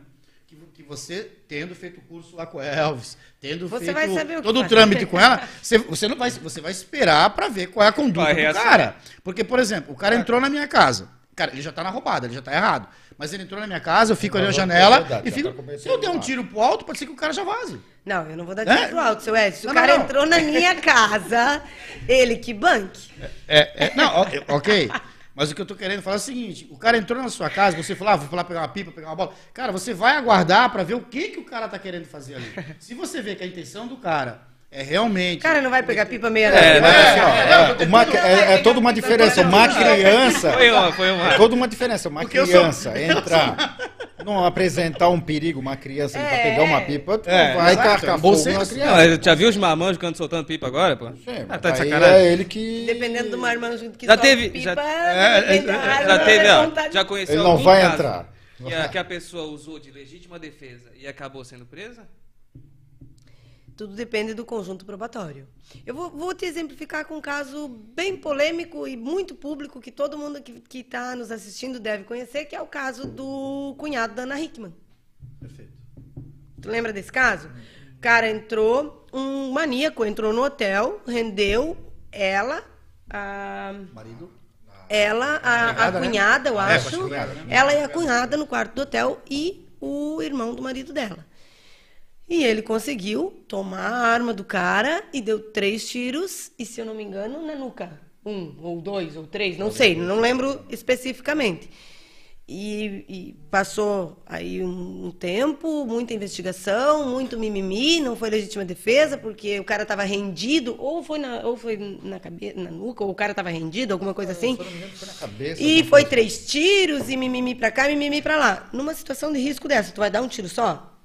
[0.49, 4.09] Que, que você, tendo feito o curso lá com a Elvis, tendo Você feito vai
[4.13, 7.31] saber o que todo o trâmite com ela, você, você não vai, você vai esperar
[7.31, 8.97] pra ver qual é a conduta é do cara.
[9.23, 11.09] Porque, por exemplo, o cara entrou na minha casa.
[11.35, 12.89] Cara, ele já tá na roubada, ele já tá errado.
[13.19, 15.53] Mas ele entrou na minha casa, eu fico ali na janela verdade, e fico.
[15.53, 17.79] tá Se eu der um tiro pro alto, pode ser que o cara já vaze.
[18.05, 18.77] Não, eu não vou dar É?
[18.77, 19.61] tiro pro alto, seu Edson.
[19.61, 20.05] Se o Não, cara não, não.
[20.05, 21.63] entrou na minha casa,
[22.09, 23.11] ele que banque.
[23.49, 24.91] É, é, não, ok, ok.
[25.37, 27.51] Mas o que eu tô querendo falar é o seguinte: o cara entrou na sua
[27.51, 29.35] casa, você falou, ah, vou lá pegar uma pipa, pegar uma bola.
[29.53, 32.51] Cara, você vai aguardar pra ver o que, que o cara tá querendo fazer ali.
[32.81, 35.39] Se você vê que a intenção do cara é realmente.
[35.39, 36.89] O cara não vai pegar pipa meia É, né?
[36.89, 39.43] Assim, ó, é, uma- é- é toda uma diferença.
[39.43, 40.53] Uma criança.
[40.53, 41.33] Foi uma, foi uma.
[41.33, 42.09] É toda uma diferença.
[42.09, 43.77] Uma Porque eu sou- criança entrar,
[44.25, 46.51] não apresentar um perigo, uma criança ele vai É.
[46.51, 48.93] pegar uma pipa, tu É, não vai você- fogo na Não, criança.
[48.97, 51.07] mas já viu os marmanjos quando soltando pipa agora, pô?
[51.13, 52.15] Sim, Ah, tá de sacanagem.
[52.17, 52.85] é ele que.
[52.87, 57.35] Dependendo do marmanjo que Já teve- pipa, já- da arma, Já teve, ó, já conheceu
[57.37, 58.27] Ele não vai entrar.
[58.65, 62.03] Que a, que a pessoa usou de legítima defesa e acabou sendo presa?
[63.77, 65.47] Tudo depende do conjunto probatório.
[65.85, 70.17] Eu vou, vou te exemplificar com um caso bem polêmico e muito público que todo
[70.17, 74.41] mundo que está nos assistindo deve conhecer, que é o caso do cunhado da Ana
[74.41, 74.75] Hickman.
[75.39, 75.73] Perfeito.
[76.63, 77.49] Tu lembra desse caso?
[77.97, 81.77] O cara entrou, um maníaco entrou no hotel, rendeu
[82.11, 82.65] ela,
[83.11, 84.31] a, Marido.
[84.89, 86.07] ela, a, a Cunhada, né?
[86.07, 86.99] cunhada, eu É, acho.
[87.03, 87.47] cunhada, né?
[87.55, 91.27] Ela e a cunhada no quarto do hotel e o irmão do marido dela.
[92.29, 96.85] E ele conseguiu tomar a arma do cara e deu três tiros, e se eu
[96.85, 98.01] não me engano, na nuca.
[98.25, 101.71] Um, ou dois, ou três, não sei, não lembro especificamente.
[102.49, 109.17] E, e passou aí um, um tempo, muita investigação, muito mimimi, não foi legítima defesa,
[109.19, 113.11] porque o cara estava rendido, ou foi na, ou foi na, cabe, na nuca, ou
[113.11, 114.57] o cara estava rendido, alguma coisa assim.
[114.59, 115.63] Eu me engano, foi na cabeça.
[115.63, 116.09] E foi coisa.
[116.09, 118.69] três tiros, e mimimi pra cá, mimimi pra lá.
[118.73, 120.96] Numa situação de risco dessa, tu vai dar um tiro só?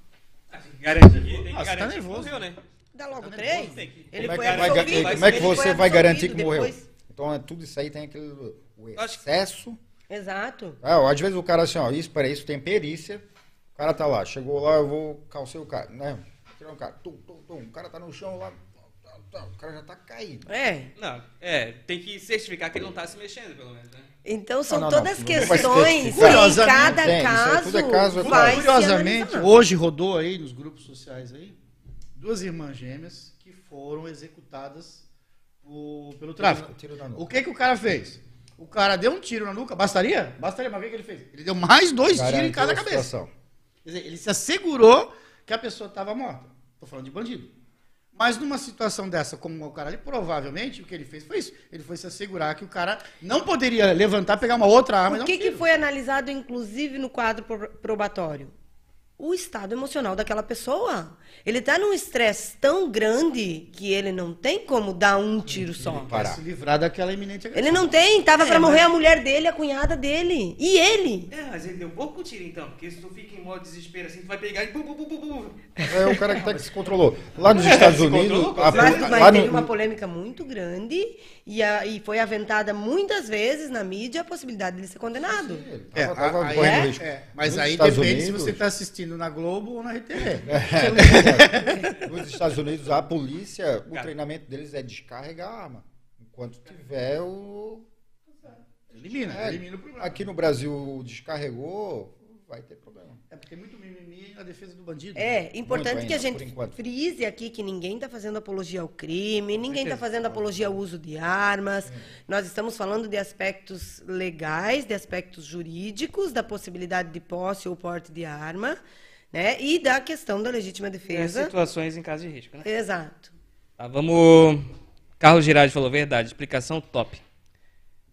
[0.79, 2.21] Garante que tem que Nossa, tá garantir que nervoso.
[2.29, 2.55] morreu, né?
[2.93, 3.73] Dá logo três?
[3.73, 5.01] Tem que- Ele Como é foi que, vai, absolvido.
[5.11, 6.63] como é que ele foi você vai garantir que absolvido morreu?
[6.63, 6.89] depois.
[7.09, 8.55] Então, é, tudo isso aí tem aquele o
[8.97, 9.77] Acho que- excesso.
[10.09, 10.77] Exato.
[10.81, 13.21] Ah, às vezes o cara assim, ó, isso para isso tem perícia.
[13.73, 16.19] O cara tá lá, chegou lá, eu vou calcer o cara, né?
[16.57, 18.51] Tirar um cara, tum, tum, tum, o cara tá no chão lá,
[19.03, 20.51] tá, tá, o cara já tá caído.
[20.51, 20.91] É.
[20.99, 23.99] Não, é, tem que certificar que ele não tá se mexendo, pelo menos, né?
[24.23, 25.03] Então são Não, não, não.
[25.03, 29.73] todas Não questões que em cada Tem, aí caso, é caso vai se Curiosamente, hoje
[29.75, 31.57] rodou aí nos grupos sociais aí
[32.15, 35.09] duas irmãs gêmeas que foram executadas
[35.63, 36.71] por- pelo tráfico.
[36.75, 37.21] Tiro na nuca.
[37.21, 38.19] O que que o cara fez?
[38.59, 40.35] O cara deu um tiro na nuca, bastaria?
[40.39, 41.21] Bastaria, mas o que, que ele fez?
[41.33, 43.27] Ele deu mais dois tiros em Garantiu cada cabeça.
[43.83, 45.11] dizer, ele se assegurou
[45.47, 46.45] que a pessoa estava morta.
[46.79, 47.49] Tô falando de bandido.
[48.17, 51.53] Mas numa situação dessa, como o cara ali, provavelmente o que ele fez foi isso.
[51.71, 55.19] Ele foi se assegurar que o cara não poderia levantar, pegar uma outra arma e
[55.19, 55.57] O um que, que tiro.
[55.57, 58.51] foi analisado, inclusive, no quadro pro- probatório?
[59.23, 61.15] O estado emocional daquela pessoa.
[61.45, 65.91] Ele está num estresse tão grande que ele não tem como dar um tiro só.
[65.91, 66.29] Pra parar.
[66.35, 67.67] se livrar daquela iminente agressão.
[67.69, 70.55] Ele não tem, tava É, pra morrer mas- a mulher dele, a cunhada dele.
[70.59, 71.29] E ele.
[71.31, 74.21] É, mas ele deu pouco tiro então, porque se tu fica em modo desespero assim,
[74.21, 75.45] tu vai pegar e bum, bum, bum, bum, bum.
[75.75, 77.15] É o cara que, tá que se controlou.
[77.37, 80.99] Lá nos Estados Se Unidos, a- Mas, mas teve no- uma polêmica muito grande
[81.45, 85.53] e, a- e foi aventada muitas vezes na mídia a possibilidade de ele ser condenado.
[85.53, 88.43] Ele É, tava- tava aí, correndo é, é, mas Nos aí Estados depende se Unidos-
[88.43, 90.41] você está assistindo na Globo ou na RTV.
[92.09, 94.01] Nos Estados Unidos, a polícia, o Cara.
[94.03, 95.85] treinamento deles é descarregar a arma.
[96.19, 97.85] Enquanto tiver o.
[98.93, 100.05] Elimina, É, elimina o problema.
[100.05, 102.17] aqui no Brasil descarregou,
[102.51, 103.17] vai ter problema.
[103.29, 105.17] É porque tem muito mimimi na defesa do bandido.
[105.17, 108.89] É, importante Muito que a ainda, gente frise aqui que ninguém está fazendo apologia ao
[108.89, 111.91] crime, ninguém está fazendo apologia ao uso de armas.
[112.27, 118.11] Nós estamos falando de aspectos legais, de aspectos jurídicos, da possibilidade de posse ou porte
[118.11, 118.77] de arma,
[119.31, 119.59] né?
[119.61, 121.45] E da questão da legítima É, defesa.
[121.45, 122.63] situações em caso de risco, né?
[122.65, 123.31] Exato.
[123.77, 124.59] Tá, vamos.
[125.17, 127.17] Carlos Girardi falou verdade, explicação top.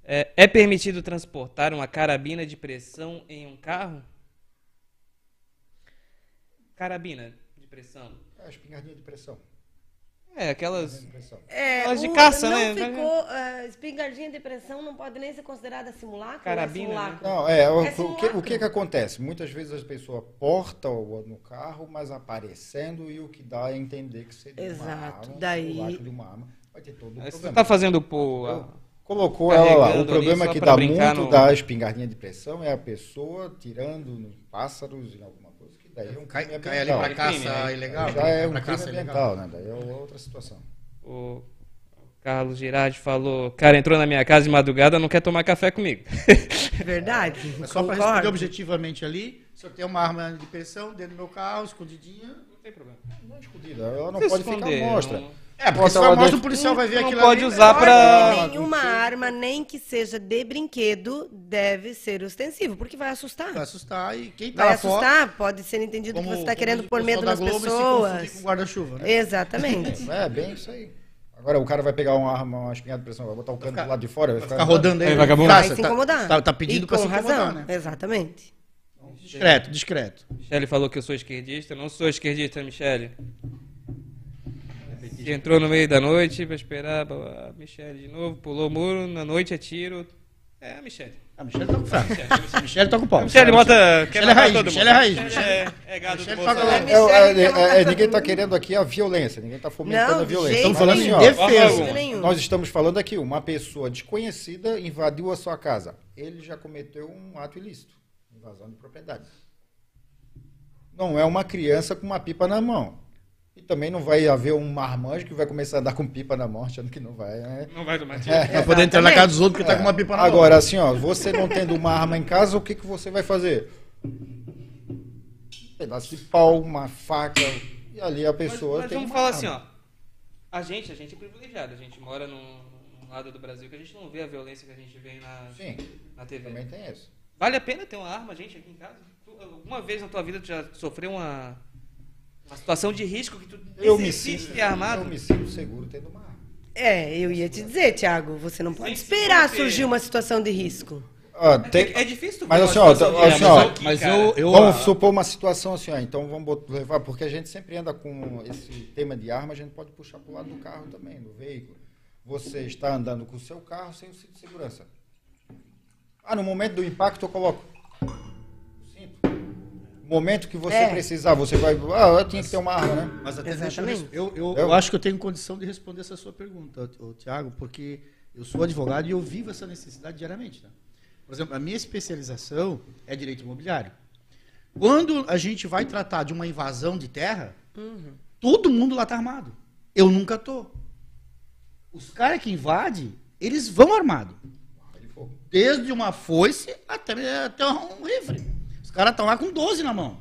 [0.04, 4.02] É, é permitido transportar uma carabina de pressão em um carro?
[6.78, 8.12] Carabina de pressão.
[8.38, 9.36] É a espingardinha de pressão.
[10.36, 10.92] É, aquelas.
[10.92, 11.38] Espingardinha de pressão.
[11.48, 12.86] É, Elas de caça, não né?
[12.90, 16.44] ficou, ah, espingardinha de pressão não pode nem ser considerada simulacro.
[16.44, 17.28] Carabina, ou é simulacro?
[17.28, 18.38] Não, é, o, É o que, simulacro.
[18.38, 19.20] o que que acontece?
[19.20, 23.76] Muitas vezes as pessoas portam o- no carro, mas aparecendo e o que dá é
[23.76, 27.20] entender que seria uma Exato, arma, daí- simulacro de uma arma, vai ter todo o
[27.22, 27.54] Você problema.
[27.54, 28.68] tá fazendo pô, a-
[29.02, 30.00] Colocou ela lá.
[30.02, 34.10] O problema é que dá muito no- da espingardinha de pressão é a pessoa tirando
[34.10, 35.47] nos pássaros em alguma
[36.04, 37.72] daí é um Cai, crime cai ali crime, caça né?
[37.72, 38.12] ilegal.
[38.12, 39.30] Já é um pra crime caça ilegal.
[39.32, 39.50] ambiental, né?
[39.52, 40.58] Daí é outra situação.
[41.02, 41.42] o
[42.22, 46.02] Carlos Girardi falou: Cara, entrou na minha casa de madrugada, não quer tomar café comigo.
[46.84, 47.54] Verdade.
[47.58, 51.16] Mas só para responder objetivamente ali, se eu tenho uma arma de pressão dentro do
[51.16, 52.28] meu carro, escondidinha.
[52.28, 52.98] Não tem problema.
[53.26, 55.20] Não é escondida, ela não pode esconder, ficar mostra.
[55.20, 57.82] não- É, porque se for o policial vai ver Não aquilo pode ali, usar vai-
[57.82, 63.52] pra- Nenhuma arma, nem que seja de brinquedo, deve ser ostensivo, porque vai assustar.
[63.52, 65.06] Vai assustar e quem tá Vai lá fora...
[65.08, 68.30] assustar, pode ser entendido como- que você está querendo pôr medo nas Globo, pessoas.
[68.30, 69.10] com guarda-chuva, né?
[69.10, 70.08] Exatamente.
[70.08, 70.90] É, bem isso aí.
[71.36, 73.72] Agora o cara vai pegar uma arma, uma espingarda de pressão, vai botar o cano
[73.72, 75.14] ficar- do lado de fora, vai Vai ficar, ficar rodando aí.
[75.14, 76.28] Graça, Vai se tá- incomodar.
[76.28, 77.54] Tá, tá pedindo e pra com se incomodar, razão.
[77.54, 77.64] né?
[77.68, 78.54] Exatamente.
[79.20, 80.24] Discreto, discreto.
[80.30, 81.74] Michele falou que eu sou esquerdista.
[81.74, 83.10] Não sou esquerdista, Michele.
[85.32, 89.24] Entrou no meio da noite pra esperar blá, Michele de novo, pulou o muro, na
[89.24, 90.06] noite é tiro.
[90.60, 91.12] É a Michele.
[91.36, 92.08] A Michelle tá com fraco.
[92.52, 93.22] A Michelle tá com pau.
[93.22, 93.72] Michele bota.
[94.10, 94.90] Quer Michele é raiz, todo Michele mundo.
[94.90, 96.60] é raiz, Michele- é, é gado do Bolsonaro.
[96.60, 100.14] toca- É, é, é, é, todo ninguém está querendo aqui a violência, ninguém está fomentando
[100.16, 100.56] Não, a violência.
[100.56, 102.16] Estamos falando assim, ó, defesa.
[102.20, 105.94] Nós estamos falando aqui, uma pessoa desconhecida invadiu a sua casa.
[106.16, 107.94] Ele já cometeu um ato ilícito,
[108.36, 109.28] invasão de propriedade.
[110.92, 112.98] Não é uma criança com uma pipa na mão.
[113.58, 116.46] E também não vai haver um marmanjo que vai começar a andar com pipa na
[116.46, 117.40] mão, achando que não vai.
[117.40, 117.68] né?
[117.74, 118.34] Não vai tomar tiro.
[118.52, 120.26] Pra poder entrar na casa dos outros porque tá com uma pipa na mão.
[120.26, 123.22] Agora, assim, ó, você não tendo uma arma em casa, o que, que você vai
[123.24, 123.68] fazer?
[124.04, 127.40] Um pedaço de pau, uma faca,
[127.94, 129.38] e ali a Mas, pessoa mas tem vamos uma falar arma.
[129.38, 129.60] assim, ó.
[130.50, 131.74] A gente, a gente é privilegiado.
[131.74, 132.60] A gente mora num,
[133.02, 135.14] num lado do Brasil que a gente não vê a violência que a gente vê
[135.20, 135.76] na, Sim,
[136.16, 136.44] na TV.
[136.48, 137.10] também tem isso.
[137.38, 138.96] Vale a pena ter uma arma, gente, aqui em casa?
[139.24, 141.56] Tu, alguma vez na tua vida tu já sofreu uma,
[142.48, 145.02] uma situação de risco que tu Eu me, sinto, ter armado?
[145.02, 146.36] eu me sinto seguro tendo uma arma.
[146.74, 150.40] É, eu ia te dizer, Thiago, você não pode Sim, esperar porque- surgir uma situação
[150.42, 151.02] de risco.
[151.40, 154.34] Ah, tem- É, é difícil tu Mas assim, ó, tá- assim, ó, aqui, Mas eu,
[154.36, 157.76] eu Vamos ah, supor uma situação assim, ó, então vamos levar, porque a gente sempre
[157.76, 160.86] anda com esse tema de arma, a gente pode puxar para o lado do carro
[160.90, 161.76] também, do veículo.
[162.24, 164.84] Você está andando com o seu carro sem o cinto de segurança.
[166.24, 167.64] Ah, no momento do impacto eu coloco
[170.08, 170.88] momento que você É.
[170.88, 171.74] precisar, você vai.
[171.94, 173.20] Ah, eu tinha que ter uma arma, né?
[173.22, 174.16] Mas até deixa eu, Exatamente.
[174.16, 177.52] eu, eu, Eu- eu acho que eu tenho condição de responder essa sua pergunta, Tiago,
[177.58, 178.00] porque
[178.34, 180.62] eu sou advogado e eu vivo essa necessidade diariamente.
[180.62, 180.70] Né?
[181.26, 183.92] Por exemplo, a minha especialização é direito imobiliário.
[184.78, 187.54] Quando a gente vai tratar de uma invasão de terra,
[188.40, 189.54] todo mundo lá está armado.
[189.94, 190.66] Eu nunca tô.
[191.92, 194.34] Os caras que invadem, eles vão armados.
[195.50, 198.57] Desde uma foice até, até um rifle.
[198.98, 200.18] Caras estão lá com 12 na mão.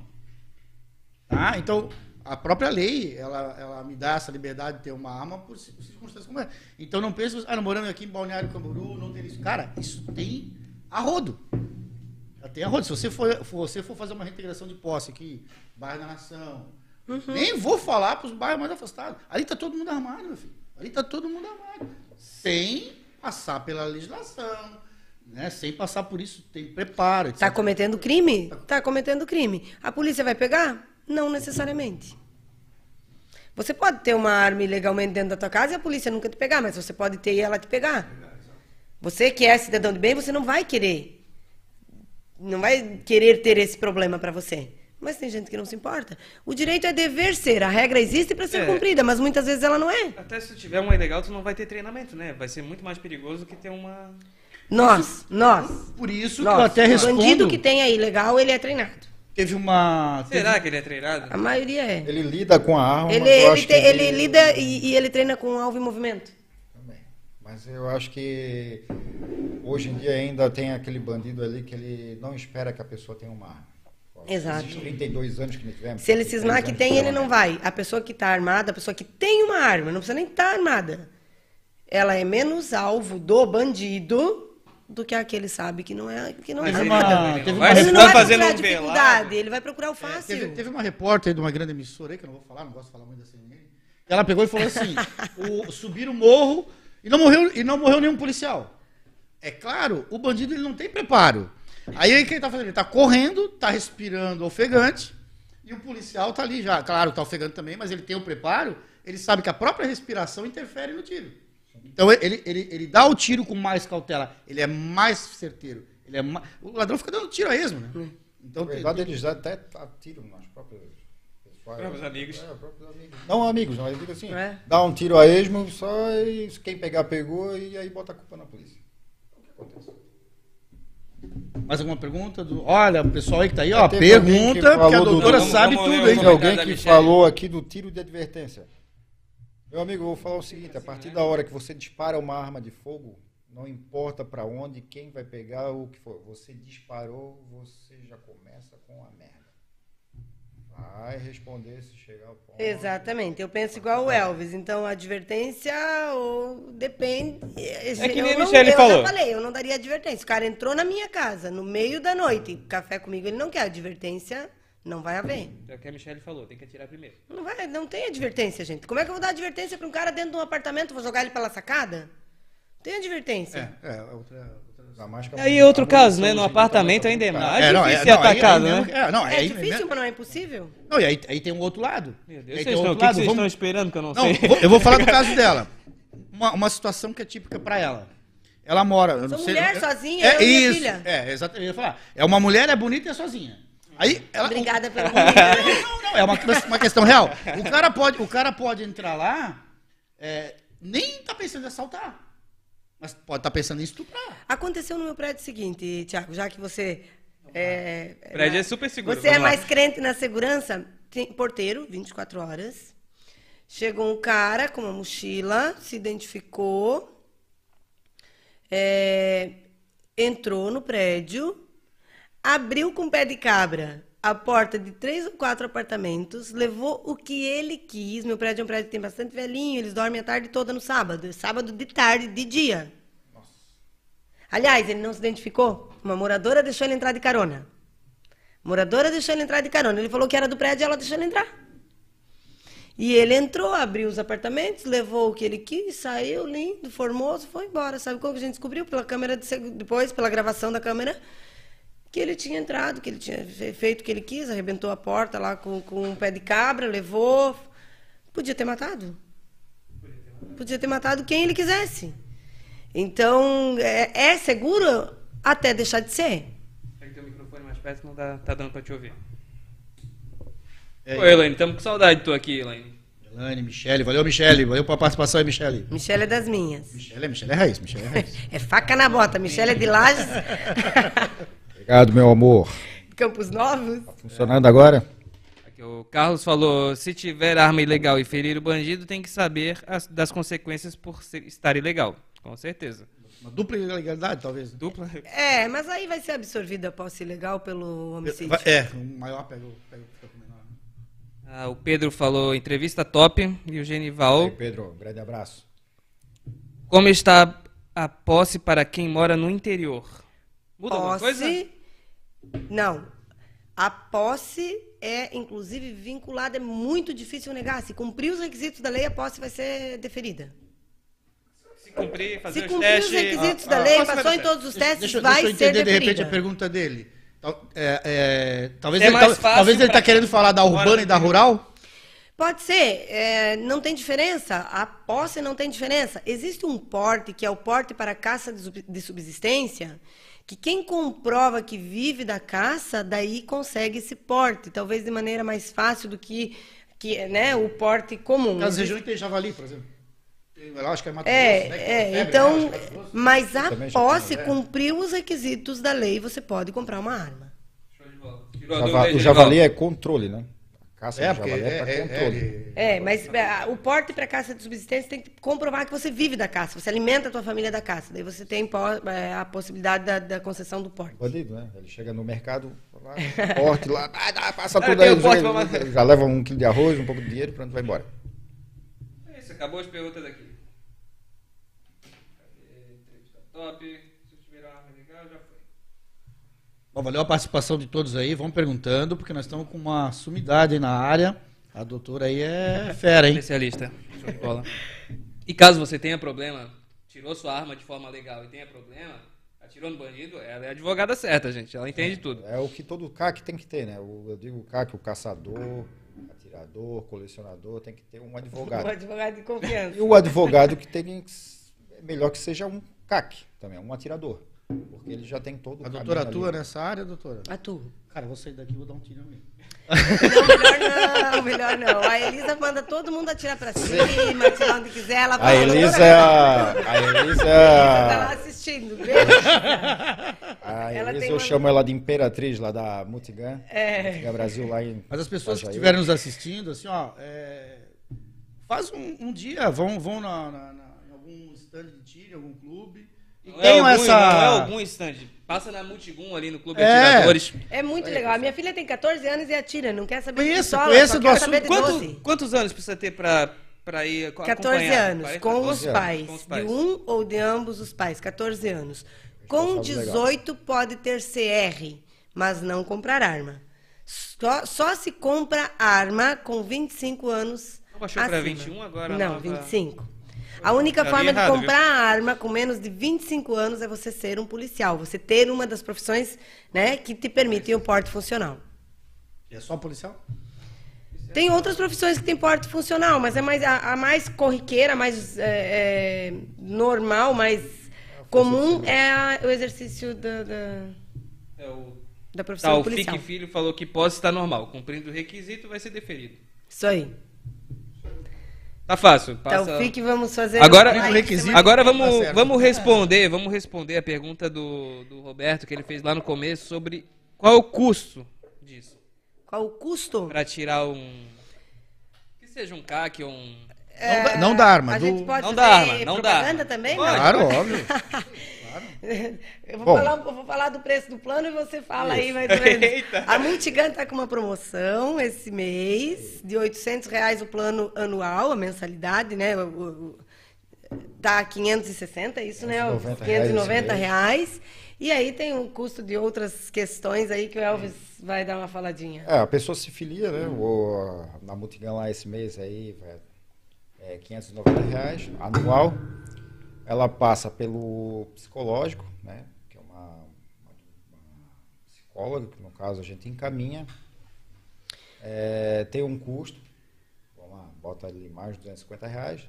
[1.28, 1.58] Tá?
[1.58, 1.90] Então,
[2.24, 5.72] a própria lei, ela, ela me dá essa liberdade de ter uma arma por ci-
[5.82, 6.52] circunstâncias como essa.
[6.78, 9.40] Então, não pense, ah, não, morando aqui em Balneário Camboriú, não tem isso.
[9.42, 10.56] Cara, isso tem
[10.92, 11.40] a rodo.
[12.40, 12.84] Já tem a rodo.
[12.86, 15.44] Se você for, você for fazer uma reintegração de posse aqui,
[15.76, 16.68] bairro da Nação,
[17.30, 19.20] nem vou falar para os bairros mais afastados.
[19.28, 20.54] Ali está todo mundo armado, meu filho.
[20.78, 21.90] Ali está todo mundo armado.
[22.16, 24.78] Sem passar pela legislação,
[25.32, 25.50] né?
[25.50, 27.40] sem passar por isso, tem preparo, etc.
[27.40, 28.50] Tá cometendo crime?
[28.66, 29.72] Tá cometendo crime.
[29.82, 30.88] A polícia vai pegar?
[31.08, 32.18] Não necessariamente.
[33.56, 36.38] Você pode ter uma arma ilegalmente dentro da tua casa e a polícia nunca te
[36.38, 38.08] pegar, mas você pode ter e ela te pegar.
[39.02, 41.26] Você que é cidadão de bem, você não vai querer.
[42.40, 44.72] Não vai querer ter esse problema para você.
[45.00, 46.18] Mas tem gente que não se importa.
[46.46, 47.62] O direito é dever ser.
[47.62, 48.66] A regra existe para ser É.
[48.66, 50.14] cumprida, mas muitas vezes ela não é.
[50.18, 52.34] Até se tu tiver uma ilegal, tu não vai ter treinamento, né?
[52.34, 54.16] Vai ser muito mais perigoso do que ter uma.
[54.70, 55.70] Nós, nós.
[55.96, 56.60] Por isso que nós.
[56.60, 57.16] eu até o respondo.
[57.18, 59.08] bandido que tem a ilegal, ele é treinado.
[59.34, 60.26] Teve uma.
[60.30, 61.28] teve- Será que ele é treinado?
[61.30, 62.04] A maioria é.
[62.08, 63.14] Ele lida com a arma.
[63.14, 66.32] Ele, ele, acho tem- que ele lida e, e ele treina com alvo em movimento.
[66.74, 66.98] Também.
[67.42, 68.84] Mas eu acho que
[69.64, 73.18] hoje em dia ainda tem aquele bandido ali que ele não espera que a pessoa
[73.18, 73.68] tenha uma arma.
[74.28, 74.66] Exato.
[74.68, 76.02] Esses 32 anos que nós tivemos.
[76.02, 77.54] Se ele 33 cismar que tem, ele não trabalho.
[77.60, 77.68] vai.
[77.68, 80.52] A pessoa que está armada, a pessoa que tem uma arma, não precisa nem estar
[80.54, 81.08] armada.
[81.90, 84.47] Ela é menos alvo do bandido
[84.90, 87.52] do que aquele sabe que não é que não Mas é ele uma- também teve
[87.52, 89.34] não uma- vai Ele não vai fazendo procurar um dificuldade, velado.
[89.34, 90.28] ele vai procurar o É, fácil.
[90.40, 92.72] teve, teve uma repórter de uma grande emissora aí, que eu não vou falar, não
[92.72, 93.58] gosto de falar muito da CNN.
[94.08, 94.96] Ela pegou e falou assim:
[95.68, 96.68] o, subiram o morro
[97.04, 98.80] e não, morreu, e não morreu nenhum policial.
[99.42, 101.52] É claro, o bandido ele não tem preparo.
[101.96, 102.68] Aí o que ele tá fazendo?
[102.68, 105.14] Ele tá correndo, tá respirando ofegante,
[105.66, 106.82] e o policial tá ali já.
[106.82, 110.46] Claro, tá ofegante também, mas ele tem o preparo, ele sabe que a própria respiração
[110.46, 111.32] interfere no tiro.
[111.94, 115.86] Então ele, ele, ele dá o tiro com mais cautela, ele é mais certeiro.
[116.06, 117.90] Ele é ma- O ladrão fica dando tiro a esmo, né?
[118.44, 120.82] Então, Na verdade, eles já até atiram nas próprias.
[121.66, 122.38] Próprios amigos.
[122.38, 123.20] É, próprios amigos.
[123.28, 123.90] Não amigos, não.
[123.90, 124.58] Eu digo assim, É.
[124.66, 128.38] dá um tiro a esmo só e quem pegar, pegou e aí bota a culpa
[128.38, 128.80] na polícia.
[129.36, 129.98] É o que acontece.
[131.66, 132.46] Mais alguma pergunta?
[132.46, 132.64] Do...
[132.64, 135.52] Olha, o pessoal aí que tá aí, ó, que pergunta, porque a do- doutora Vamos-
[135.52, 136.18] sabe vamos tudo, hein?
[136.20, 138.66] Tem alguém que falou aqui do tiro de advertência.
[139.78, 142.34] Meu amigo, eu vou falar o seguinte: a partir da hora que você dispara uma
[142.34, 146.20] arma de fogo, não importa para onde, quem vai pegar, o que for.
[146.26, 149.38] Você disparou, você já começa com a merda.
[150.72, 152.60] Vai responder se chegar ao ponto.
[152.60, 154.52] Exatamente, eu penso igual o Elvis.
[154.52, 155.76] Então, advertência
[156.16, 157.40] ou depende.
[157.56, 159.02] É que eu nem a não- Michele eu falou.
[159.04, 160.24] já falei, eu não daria advertência.
[160.24, 163.62] O cara entrou na minha casa no meio da noite, café comigo, ele não quer
[163.62, 164.50] advertência,
[164.88, 165.50] não vai haver.
[165.68, 167.16] É o que a Michelle falou, tem que atirar primeiro.
[167.30, 168.88] Não, vai, não tem advertência, gente.
[168.88, 170.94] Como é que eu vou dar advertência para um cara dentro de um apartamento?
[170.94, 172.10] Vou jogar ele pela sacada?
[172.82, 173.78] Tem advertência.
[173.84, 174.14] É, é, outra,
[174.68, 174.86] outra...
[174.90, 176.30] Ainda mais que a Aí é outro caso, né?
[176.30, 177.74] No dia apartamento tá ainda é mais cara.
[177.74, 178.78] não, difícil é- não, atacado, aí né?
[178.80, 179.86] mesmo- É, não, É aí, difícil, né?
[179.90, 180.72] mas não é impossível.
[180.90, 182.16] Não, e aí, aí tem um outro lado.
[182.28, 183.00] Meu Deus, vocês estão, lado.
[183.00, 184.48] vocês Vamos- estão esperando que eu não, Não, sei?
[184.48, 185.68] vou- eu vou falar do caso dela.
[186.32, 188.08] Uma, uma situação que é típica pra ela.
[188.66, 189.14] Ela mora.
[189.14, 191.02] eu não Sou sei- mulher eu- sozinha, é, eu e minha isso, filha.
[191.06, 191.64] É, exatamente.
[191.64, 192.00] Eu ia falar.
[192.16, 193.58] É uma mulher, é bonita e é sozinha.
[193.98, 194.46] Aí ela.
[194.48, 196.34] Obrigada pelo Não, não, não, é uma,
[196.68, 197.30] uma questão real.
[197.60, 199.66] O cara pode, o cara pode entrar lá,
[200.20, 202.24] é, nem tá pensando em assaltar.
[203.00, 204.46] Mas pode estar pensando em estuprar.
[204.48, 207.06] Aconteceu no meu prédio o seguinte, Tiago, já que você.
[207.54, 209.40] É, O prédio é super seguro, Você é lá.
[209.40, 210.86] mais crente na segurança?
[211.10, 212.96] Tem porteiro, 24 horas.
[213.68, 217.24] Chegou um cara com uma mochila, se identificou,
[218.72, 219.52] é,
[220.18, 221.67] entrou no prédio,
[222.56, 227.46] abriu com pé de cabra a porta de três ou quatro apartamentos, levou o que
[227.46, 228.24] ele quis.
[228.24, 230.80] Meu prédio é um prédio que tem bastante velhinho, eles dormem a tarde toda no
[230.80, 231.32] sábado.
[231.34, 232.92] Sábado de tarde, de dia.
[234.50, 235.94] Aliás, ele não se identificou.
[236.02, 237.68] Uma moradora deixou ele entrar de carona.
[238.64, 240.00] Moradora deixou ele entrar de carona.
[240.00, 241.48] Ele falou que era do prédio e ela deixou ele entrar.
[242.98, 247.66] E ele entrou, abriu os apartamentos, levou o que ele quis, saiu lindo, formoso, foi
[247.66, 248.00] embora.
[248.00, 248.86] Sabe como que a gente descobriu?
[248.86, 251.22] Pela câmera de depois, pela gravação da câmera,
[252.12, 254.98] que ele tinha entrado, que ele tinha fe- feito o que ele quis, arrebentou a
[254.98, 257.56] porta lá com, com um pé de cabra, levou.
[258.34, 259.18] Podia ter matado.
[260.56, 262.14] Podia ter matado quem ele quisesse.
[262.96, 266.46] Então, é, é seguro até deixar de ser.
[267.00, 269.14] Pega teu microfone mais perto não dá, tá dando pra te ouvir.
[271.06, 272.98] É, Oi, Elaine, estamos com saudade de tu aqui, Elaine.
[273.34, 274.66] Elaine, Michele, valeu, Michele.
[274.66, 275.86] Valeu pela participação aí, Michele.
[275.92, 276.92] Michelle é das minhas.
[276.94, 278.36] Michele, Michele é raiz, Michele é raiz.
[278.52, 279.38] É faca na bota.
[279.38, 280.26] Michelle é de Lages.
[281.88, 282.68] Obrigado, meu amor.
[283.16, 284.02] Campos Novos.
[284.18, 285.10] Funcionando agora?
[285.66, 289.82] Aqui, o Carlos falou: se tiver arma ilegal e ferir o bandido, tem que saber
[289.88, 292.18] as- das consequências por ser- estar ilegal.
[292.44, 293.08] Com certeza.
[293.40, 294.74] Uma dupla ilegalidade, talvez.
[294.74, 295.10] Dupla.
[295.24, 298.50] É, mas aí vai ser absorvida a posse ilegal pelo homicídio.
[298.50, 300.04] Vai- É, o maior pega, o- pega,
[300.38, 300.62] menor.
[301.48, 303.44] Ah, o Pedro falou: entrevista top.
[303.66, 305.66] E o Aí, Genival: Pedro, um grande abraço.
[306.90, 307.62] como está
[307.96, 310.06] a posse para quem mora no interior?
[310.78, 311.46] Muda alguma coisa?
[312.70, 313.08] Não.
[313.76, 316.58] A posse é, inclusive, vinculada.
[316.58, 317.82] É muito difícil negar.
[317.84, 320.54] Se cumprir os requisitos da lei, a posse vai ser deferida.
[321.84, 323.06] Se cumprir, fazer Se os cumprir testes.
[323.14, 325.48] os requisitos ah, da ah, lei, vai passou em todos os testes, deixa, vai deixa
[325.50, 326.06] eu ser entender de deferida.
[326.12, 327.12] repente a pergunta dele.
[327.76, 330.64] É, é, talvez É ele, mais tal- fácil talvez ele pra tá querendo falar da
[330.64, 331.74] urbana e da rural?
[332.36, 334.58] Pode ser, é, não tem diferença.
[334.72, 336.22] A posse não tem diferença.
[336.26, 340.00] Existe um porte, que é o porte para caça de de subsistência,
[340.48, 345.70] que quem comprova que vive da caça, daí consegue esse porte, talvez de maneira mais
[345.74, 346.56] fácil do que,
[346.98, 348.58] que né, o porte comum.
[348.58, 349.84] Nas regiões tem javali, por exemplo.
[350.56, 353.10] Eu acho que é Mato Grosso, É, né, que é, então, né, é Mato Grosso.
[353.12, 354.44] mas a posse né?
[354.44, 357.52] cumpriu os requisitos da lei, você pode comprar uma arma.
[359.14, 360.46] O javali é controle, né?
[360.98, 362.38] Caça É, do é, para é, é, controle.
[362.38, 366.10] ele- É, mas é, o porte para caça de subsistência tem que comprovar que você
[366.10, 368.12] vive da caça, você alimenta a tua família da caça.
[368.12, 368.68] Daí você tem
[369.06, 371.16] é, a possibilidade da, da concessão do porte.
[371.18, 371.70] Bandido, né?
[371.76, 373.14] Ele chega no mercado, lá,
[373.56, 375.16] porte lá, ah, passa Ah, tudo aí.
[375.22, 377.84] porte, já, vamos- já leva um quilo de arroz, um pouco de dinheiro, pronto, vai
[377.84, 378.04] embora.
[379.36, 380.48] É isso, acabou as perguntas aqui.
[383.54, 383.86] Top.
[384.28, 385.58] Se eu tiver uma arma legal, já foi.
[386.98, 388.34] Bom, valeu a participação de todos aí.
[388.34, 391.40] Vão perguntando, porque nós estamos com uma sumidade aí na área.
[391.72, 393.34] A doutora aí é fera, hein?
[393.36, 393.92] Especialista.
[394.20, 394.64] Show de bola.
[395.46, 396.74] E caso você tenha problema,
[397.08, 399.14] tirou sua arma de forma legal e tenha problema,
[399.62, 401.78] atirou no bandido, ela é a advogada certa, gente.
[401.78, 402.44] Ela entende tudo.
[402.48, 404.00] É o que todo CAC tem que ter, né?
[404.00, 405.86] O, eu digo CAC, o caçador,
[406.32, 408.88] atirador, colecionador, tem que ter um Um advogado.
[408.88, 409.96] advogado de confiança.
[409.96, 411.32] E o advogado que tem que
[411.92, 414.42] é melhor que seja um CAC também, um atirador.
[414.72, 416.30] Porque ele já tem todo o A doutora ali.
[416.30, 417.42] atua nessa área, doutora?
[417.48, 417.84] Atua.
[418.14, 419.42] Cara, eu vou sair daqui e vou dar um tiro mim.
[419.90, 420.02] Não,
[420.58, 422.00] melhor não, melhor não.
[422.02, 425.14] A Elisa manda todo mundo atirar pra cima, atirar onde quiser.
[425.24, 426.72] Ela A fala, Elisa "Doutora, é a.
[426.92, 427.46] A Elisa é
[428.10, 428.34] tá lá a.
[428.34, 428.98] assistindo.
[428.98, 429.32] beleza?
[430.62, 433.62] A Ela Elisa eu uma- chamo ela de Imperatriz lá da Multigan.
[433.70, 434.04] É.
[434.12, 435.06] Multigan Brasil lá em.
[435.08, 437.76] Mas as pessoas que estiverem nos assistindo, assim, ó, é,
[438.68, 442.34] Faz um, um dia, vão, vão na, na- na- em algum stand de tiro, em
[442.34, 443.08] algum clube.
[443.48, 444.20] E Não é, algum, essa.
[444.20, 445.16] não é algum stand.
[445.48, 446.86] Passa na Multigum ali no Clube É.
[447.06, 447.54] Atiradores.
[447.70, 448.34] É muito legal.
[448.34, 451.14] A minha filha tem 14 anos e atira, não quer saber Conheço, de pistola, só
[451.16, 451.40] do quer assunto.
[451.46, 452.20] saber de Quanto- 12.
[452.22, 453.54] quantos anos precisa ter pra,
[453.86, 455.12] pra ir co- 14 acompanhar?
[455.12, 455.40] anos, 40?
[455.40, 456.28] com os 14 anos, pais.
[456.28, 456.70] com os De pais.
[456.70, 459.06] um ou de ambos os pais, 14 anos.
[459.48, 460.14] Com Responsável legal.
[460.26, 461.96] 18 pode ter CR,
[462.36, 463.62] mas não comprar arma.
[464.06, 467.82] Só, só se compra arma com 25 anos.
[467.94, 468.42] Não baixou pra acima.
[468.56, 469.18] 21 agora?
[469.18, 470.06] Não, nova- 25.
[470.64, 471.60] A única forma errado, de viu?
[471.62, 475.66] comprar arma com menos de 25 anos é você ser um policial, você ter uma
[475.68, 476.38] das profissões
[476.74, 478.58] né, que te permitem o porte funcional.
[479.50, 480.22] É só policial?
[481.34, 484.96] Tem outras profissões que têm porte funcional, mas é mais a, a mais corriqueira, a
[484.96, 485.44] mais é,
[486.30, 487.62] é, normal, mais
[488.30, 490.90] comum é a- o exercício da, da,
[491.58, 491.94] É o...
[492.34, 493.16] da profissão Tá, o policial.
[493.16, 494.68] Fique Filho falou que posse está normal.
[494.68, 496.38] Cumprindo o requisito, vai ser deferido.
[496.68, 497.14] Isso aí.
[498.88, 499.36] Tá fácil.
[499.38, 499.64] Passa...
[499.64, 500.62] Então, fique, vamos fazer.
[500.64, 501.56] Agora, requisito.
[501.58, 506.02] agora Tá vamos, vamos responder, vamos responder a pergunta do, do Roberto que ele fez
[506.02, 507.06] lá no começo sobre
[507.38, 508.26] qual é o custo
[508.62, 508.98] disso
[509.46, 510.28] Qual o custo?
[510.28, 511.26] para tirar um
[512.40, 513.56] que seja um CAC ou um
[514.00, 514.96] Não, dá, não dá arma.
[514.96, 516.66] A do- gente pode Não fazer dá arma, não dá arma.
[516.66, 516.96] também?
[516.96, 517.18] Pode.
[517.18, 518.22] Não?
[518.80, 518.86] Claro.
[519.68, 519.98] Eu vou, Bom.
[519.98, 522.82] falar, eu vou falar do preço do plano e você fala aí, mais ou menos.
[522.88, 523.24] Eita.
[523.28, 528.56] A Multigun está com uma promoção esse mês de 800 reais o plano anual, a
[528.56, 529.56] mensalidade, né?
[529.58, 530.20] O, o,
[531.22, 532.84] tá 560, é isso, né?
[532.86, 534.00] Os 590 reais 590 esse mês.
[534.00, 534.62] reais.
[535.00, 538.68] E aí tem um custo de outras questões aí que o Elvis vai dar uma
[538.68, 539.24] faladinha.
[539.28, 540.48] É, a pessoa se filia, né?
[540.48, 543.18] O, na Multigan lá esse mês aí, vai-
[544.14, 545.94] é 590 reais anual.
[546.88, 549.46] Ela passa pelo psicológico, né?
[549.70, 550.16] Que é uma, uma-
[551.12, 551.52] uma
[551.92, 553.86] psicóloga, que no caso a gente encaminha.
[555.22, 556.60] É, tem um custo,
[557.36, 559.42] vamos lá, bota ali mais de 250 reais.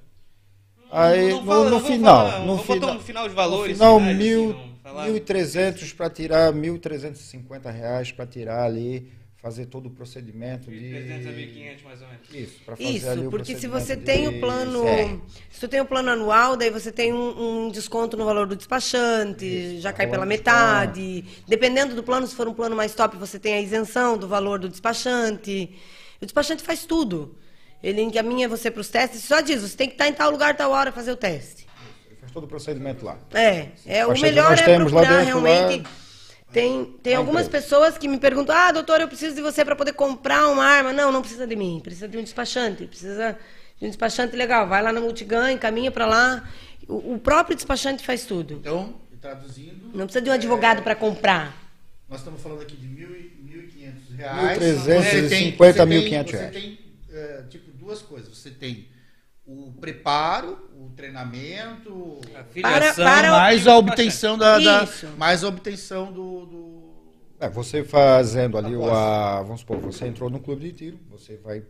[0.90, 3.78] Aí Não no, fala- no não vou final, falar, no final, um final de valores,
[3.78, 9.66] no final mil, assim, não falar- 1.300 para tirar 1.350 reais para tirar ali, fazer
[9.66, 12.34] todo o procedimento de 1.300 a 1.500 mais ou menos.
[12.34, 14.82] isso, para fazer Isso, ali o porque se você de tem o plano.
[14.82, 15.36] CR.
[15.48, 18.56] Se tu tem o plano anual, daí você tem um, um desconto no valor do
[18.56, 21.24] despachante, Isso, já tá cai pela rolando metade.
[21.46, 24.58] Dependendo do plano, se for um plano mais top, você tem a isenção do valor
[24.58, 25.72] do despachante.
[26.20, 27.36] O despachante faz tudo.
[27.80, 30.56] Ele encaminha você para os testes, só diz, você tem que estar em tal lugar,
[30.56, 31.64] tal hora, fazer o teste.
[32.08, 33.16] Ele faz todo o procedimento lá.
[33.32, 35.84] É, é o melhor é procurar realmente.
[35.84, 36.07] lá,
[36.52, 37.64] Tem, tem algumas empresa.
[37.64, 40.92] pessoas que me perguntam: ah, doutor, eu preciso de você para poder comprar uma arma.
[40.92, 43.38] Não, não precisa de mim, precisa de um despachante, precisa
[43.78, 44.66] de um despachante legal.
[44.66, 46.48] Vai lá na Multigun, encaminha para lá.
[46.88, 48.54] O, o próprio despachante faz tudo.
[48.54, 49.90] Então, traduzindo.
[49.94, 51.54] Não precisa de um advogado para comprar.
[52.08, 54.58] Nós estamos falando aqui de mil e- 1.500 reais.
[54.58, 56.52] 1.350, Você tem- 1.500 Você reais.
[56.54, 56.78] tem,
[57.12, 58.36] é, tipo, duas coisas.
[58.36, 58.88] Você tem
[59.46, 60.67] o preparo,
[60.98, 66.88] treinamento, A Para- para- mais a obtenção da, da- mais a obtenção do, do-
[67.40, 68.98] É, você fazendo ali o Após.
[68.98, 71.62] a, vamos supor, você entrou no clube de tiro, você vai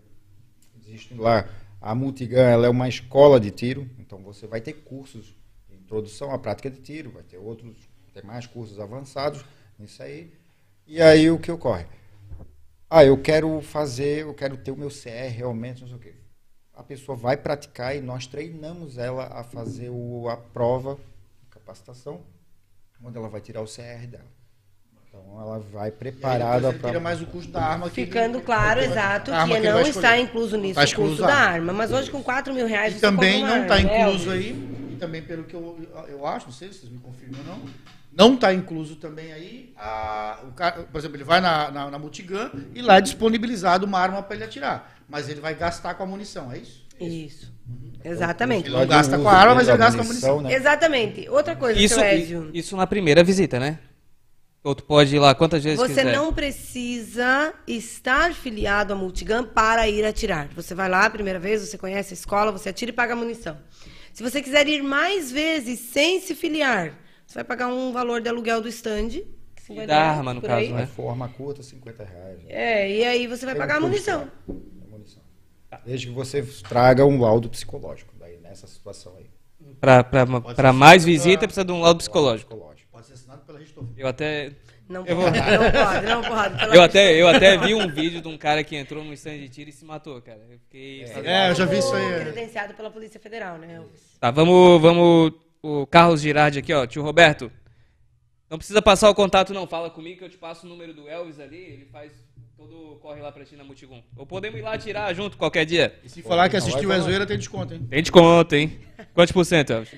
[0.81, 1.47] existe lá
[1.81, 5.37] a Multigun, ela é uma escola de tiro, então você vai ter cursos
[5.69, 7.77] de introdução à prática de tiro, vai ter outros,
[8.15, 9.45] tem mais cursos avançados
[9.79, 10.33] nisso aí.
[10.87, 11.85] E aí o que ocorre?
[12.89, 16.15] Ah, eu quero fazer, eu quero ter o meu CR realmente, não sei o quê.
[16.79, 20.95] A pessoa vai praticar e nós treinamos ela a fazer o, a prova
[21.43, 22.21] de capacitação,
[23.03, 24.39] onde ela vai tirar o CR dela.
[25.09, 27.91] Então ela vai preparada para tira mais o custo da arma.
[27.91, 31.73] que Ficando claro, exato, que vai não está incluso nisso Tá o custo da arma.
[31.73, 34.47] Mas hoje com 4 mil reais E você também não está né, incluso Elvis?
[34.47, 37.47] aí, e também pelo que eu, eu acho, não sei se vocês me confirmam ou
[37.47, 37.63] não,
[38.13, 41.99] não está incluso também aí, a, o cara, por exemplo, ele vai na, na, na
[41.99, 46.03] Multigun e lá é disponibilizado uma arma para ele atirar, mas ele vai gastar com
[46.03, 46.87] a munição, é isso?
[47.01, 47.53] Isso.
[48.05, 48.67] Exatamente.
[48.69, 50.41] Ele não gasta com a arma, mas ele gasta com a munição.
[50.41, 50.53] Né?
[50.55, 51.29] Exatamente.
[51.29, 52.51] Outra coisa, Isso, seu Ézio.
[52.53, 53.79] isso na primeira visita, né?
[54.65, 56.13] Ou tu pode ir lá quantas vezes Você quiser.
[56.17, 60.49] não precisa estar filiado à Multigun para ir atirar.
[60.57, 63.17] Você vai lá a primeira vez, você conhece a escola, você atira e paga a
[63.17, 63.57] munição.
[64.13, 66.93] Se você quiser ir mais vezes sem se filiar,
[67.25, 69.09] você vai pagar um valor de aluguel do stand.
[69.09, 69.27] E
[69.61, 70.73] 50 da reais, arma, no caso, aí.
[70.73, 70.87] né?
[70.87, 72.39] Forma curta, 50 reais.
[72.43, 72.45] né?
[72.49, 74.19] É, e aí você vai Tem um pagar a munição.
[74.21, 74.78] lá, a munição.
[75.85, 79.27] Desde que você traga um laudo psicológico daí, nessa situação aí.
[80.57, 82.51] Ser mais visita, precisa de um laudo psicológico.
[82.51, 82.89] Psicológico.
[82.91, 83.93] Pode ser assinado pela Richthofen.
[83.97, 84.53] Eu até,
[84.89, 86.77] Não Eu pode, vou- não pode, não pode.
[86.77, 89.49] Eu, até, eu até vi um vídeo de um cara que entrou num stand de
[89.51, 90.41] tiro e se matou, cara.
[90.51, 91.05] Eu fiquei...
[91.05, 92.13] É, eu já vi isso aí.
[92.13, 92.21] é.
[92.21, 94.17] Credenciado pela Polícia Federal, né, Elvis?
[94.19, 95.33] Tá, vamos, vamos.
[95.63, 96.87] O Carlos Girardi aqui, ó.
[96.87, 97.53] Tio Roberto.
[98.49, 99.67] Não precisa passar o contato, não.
[99.67, 101.59] Fala comigo que eu te passo o número do Elvis ali.
[101.59, 102.13] Ele faz
[102.59, 104.03] todo corre lá pra ti na Multigum.
[104.17, 105.97] Ou podemos ir lá atirar junto qualquer dia.
[106.03, 107.87] E se falar que assistiu a zoeira, tem desconto, hein?
[107.89, 108.81] Tem desconto, hein?
[109.15, 109.95] Quantos por cento, Elvis?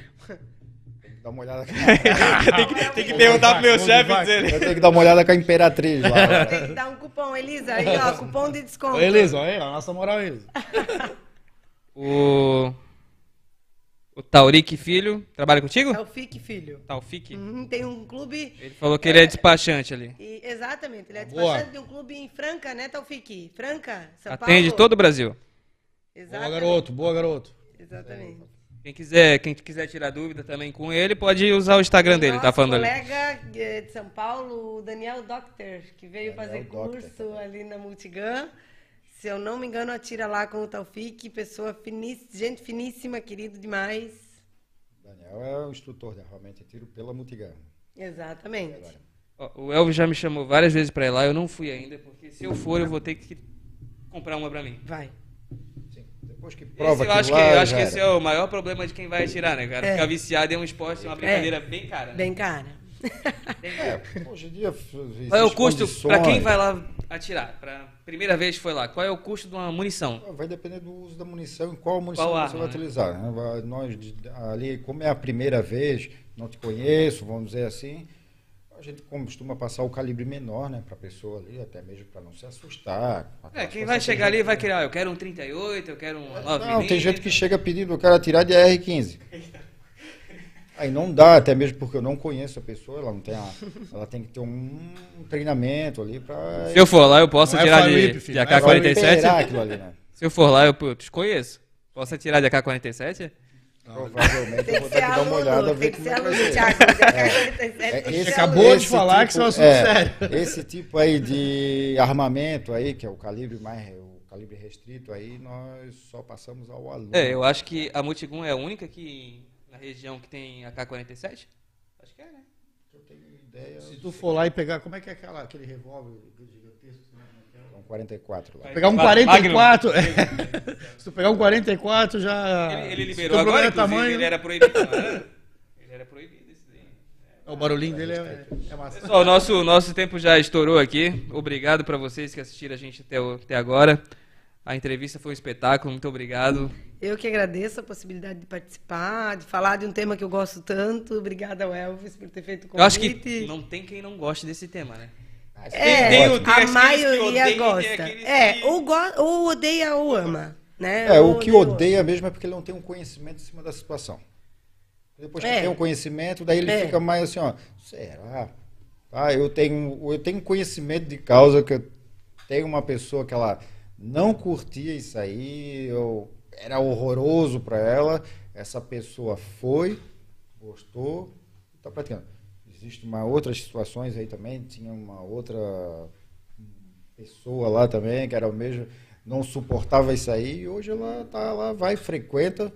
[1.23, 1.65] Dá uma olhada.
[1.67, 4.53] tem, que, tem que perguntar pro meu chefe dizer.
[4.53, 6.47] Eu tenho que dar uma olhada com a Imperatriz lá.
[6.47, 7.75] Tem que dar um cupom, Elisa.
[7.75, 8.97] Aí, ó, cupom de desconto.
[8.97, 10.47] Ô, Elisa, olha aí, a nossa moral é Elisa.
[11.95, 12.73] O.
[14.21, 15.95] O Tauric Filho trabalha contigo?
[15.95, 16.81] É o FIC, filho.
[16.87, 17.35] Taufik?
[17.35, 18.55] Uhum, tem um clube.
[18.61, 20.15] Ele falou que ele é despachante ali.
[20.19, 21.41] e- exatamente, ele é Boa.
[21.55, 23.51] despachante de um clube em Franca, né, Taufik?
[23.55, 24.77] Franca, São Atende Paulo.
[24.77, 25.31] todo o Brasil.
[25.31, 25.39] Boa,
[26.15, 26.51] Exatamente.
[26.53, 27.55] garoto, boa, garoto.
[27.79, 28.41] Exatamente.
[28.83, 32.53] Quem quiser, quem quiser tirar dúvida também com ele, pode usar o Instagram dele, tá
[32.53, 32.85] falando ali.
[32.85, 37.65] colega eh, de São Paulo, o Daniel Doctor, que veio Daniel fazer Doctor curso ali
[37.65, 38.49] na Multigun.
[39.21, 43.59] Se eu não me engano, atira lá com o Taufik, pessoa finíssima, gente finíssima, querido
[43.59, 44.15] demais.
[45.05, 47.53] Daniel é o instrutor de armamento e tiro pela Multigan.
[47.95, 48.99] Exatamente.
[49.57, 52.31] O Elvis já me chamou várias vezes pra ir lá, eu não fui ainda, porque
[52.31, 53.37] se eu for, eu vou ter que
[54.09, 54.81] comprar uma pra mim.
[54.87, 55.13] Vai.
[55.91, 56.07] Sim.
[56.23, 58.87] Depois que Esse prova eu acho que, eu acho que esse é o maior problema
[58.87, 59.87] de quem vai atirar, né, cara?
[59.87, 59.93] É.
[59.93, 62.13] Ficar viciado em um esporte, é uma brincadeira bem cara.
[62.13, 62.17] Né?
[62.17, 62.80] Bem cara.
[63.63, 64.75] É, hoje em dia.
[65.29, 67.57] Qual é o custo pra quem vai lá atirar?
[67.61, 70.23] Pra primeira vez que foi lá, qual é o custo de uma munição?
[70.37, 72.75] Vai depender do uso da munição e qual munição Qual você arma, vai né?
[72.75, 73.19] utilizar.
[73.19, 73.63] né?
[73.65, 73.97] Nós,
[74.51, 78.07] ali, como é a primeira vez, não te conheço, vamos dizer assim,
[78.79, 82.23] a gente costuma passar o calibre menor, né, para a pessoa ali, até mesmo para
[82.23, 83.31] não se assustar.
[83.53, 86.43] É, quem vai chegar ali vai querer, ah, eu quero um 38, eu quero um
[86.43, 89.19] 9 Não, tem gente que chega pedindo, eu quero atirar de R15.
[90.81, 93.47] Aí não dá, até mesmo porque eu não conheço a pessoa, ela não tem a,
[93.93, 94.79] ela tem que ter um
[95.29, 98.39] treinamento ali para Se eu for lá, eu posso Não é atirar de, Felipe, de
[98.39, 99.25] é AK-47?
[99.25, 99.93] aquilo ali, né?
[100.15, 101.61] Se eu for lá, eu, te conheço.
[101.93, 103.31] Posso atirar de AK-47?
[103.85, 106.21] Provavelmente eu vou ter que dar uma olhada, tem ver que como ser é que
[106.23, 106.53] vai aluno, ser.
[106.53, 106.83] Thiago.
[107.15, 110.13] É, Tem que esse- ser acabou de falar que isso é um assunto sério.
[110.33, 115.39] Esse tipo aí de armamento aí, que é o calibre mais o calibre restrito aí,
[115.39, 117.11] nós só passamos ao aluno.
[117.13, 119.45] É, eu acho que a Multigum é a única que
[119.81, 121.47] região que tem AK-47?
[122.03, 122.41] Acho que é, né?
[122.95, 125.65] Eu tenho ideia, Se tu for lá e pegar, como é que é aquela, aquele
[125.65, 127.05] revólver gigantesco?
[127.17, 127.25] né?
[127.73, 128.69] são 44 lá.
[128.71, 129.53] Pegar um Magnum.
[129.53, 129.91] 44,
[130.99, 132.73] se tu pegar um 44 já...
[132.85, 135.27] Ele, ele liberou agora, é tamanho, ele era proibido, era?
[135.81, 136.87] Ele era proibido esse daí.
[137.47, 139.01] O barulhinho dele é, é massa.
[139.01, 141.27] Pessoal, nosso, nosso tempo já estourou aqui.
[141.33, 144.03] Obrigado para vocês que assistiram a gente até, o- até agora.
[144.65, 146.71] A entrevista foi um espetáculo, muito obrigado.
[147.01, 150.61] Eu que agradeço a possibilidade de participar, de falar de um tema que eu gosto
[150.61, 151.15] tanto.
[151.15, 152.81] Obrigada ao Elvis por ter feito o convite.
[152.81, 155.09] Eu acho que não tem quem não goste desse tema, né?
[155.73, 158.03] É, tem o- tem a maioria tem gosta.
[158.09, 160.57] É, ou, go ou odeia ou ama.
[160.79, 161.15] Né?
[161.15, 163.45] É, Ou o que ou- odeia mesmo é porque ele não tem um conhecimento em
[163.45, 164.19] cima da situação.
[165.19, 165.61] Depois que É.
[165.61, 166.87] tem um conhecimento, daí ele É.
[166.87, 167.53] fica mais assim, ó,
[167.85, 168.49] será?
[169.13, 171.87] Ah, eu tenho, eu tenho conhecimento de causa que eu
[172.49, 173.59] tenho uma pessoa que ela
[173.99, 176.31] não curtia isso aí, eu,
[176.61, 178.23] era horroroso para ela,
[178.55, 179.99] essa pessoa foi,
[180.61, 181.35] gostou,
[181.77, 182.25] está praticando.
[182.69, 185.59] Existe uma outras situações aí também, tinha uma outra
[187.17, 188.87] pessoa lá também, que era o mesmo,
[189.25, 192.73] não suportava isso aí, e hoje ela tá lá, vai, frequenta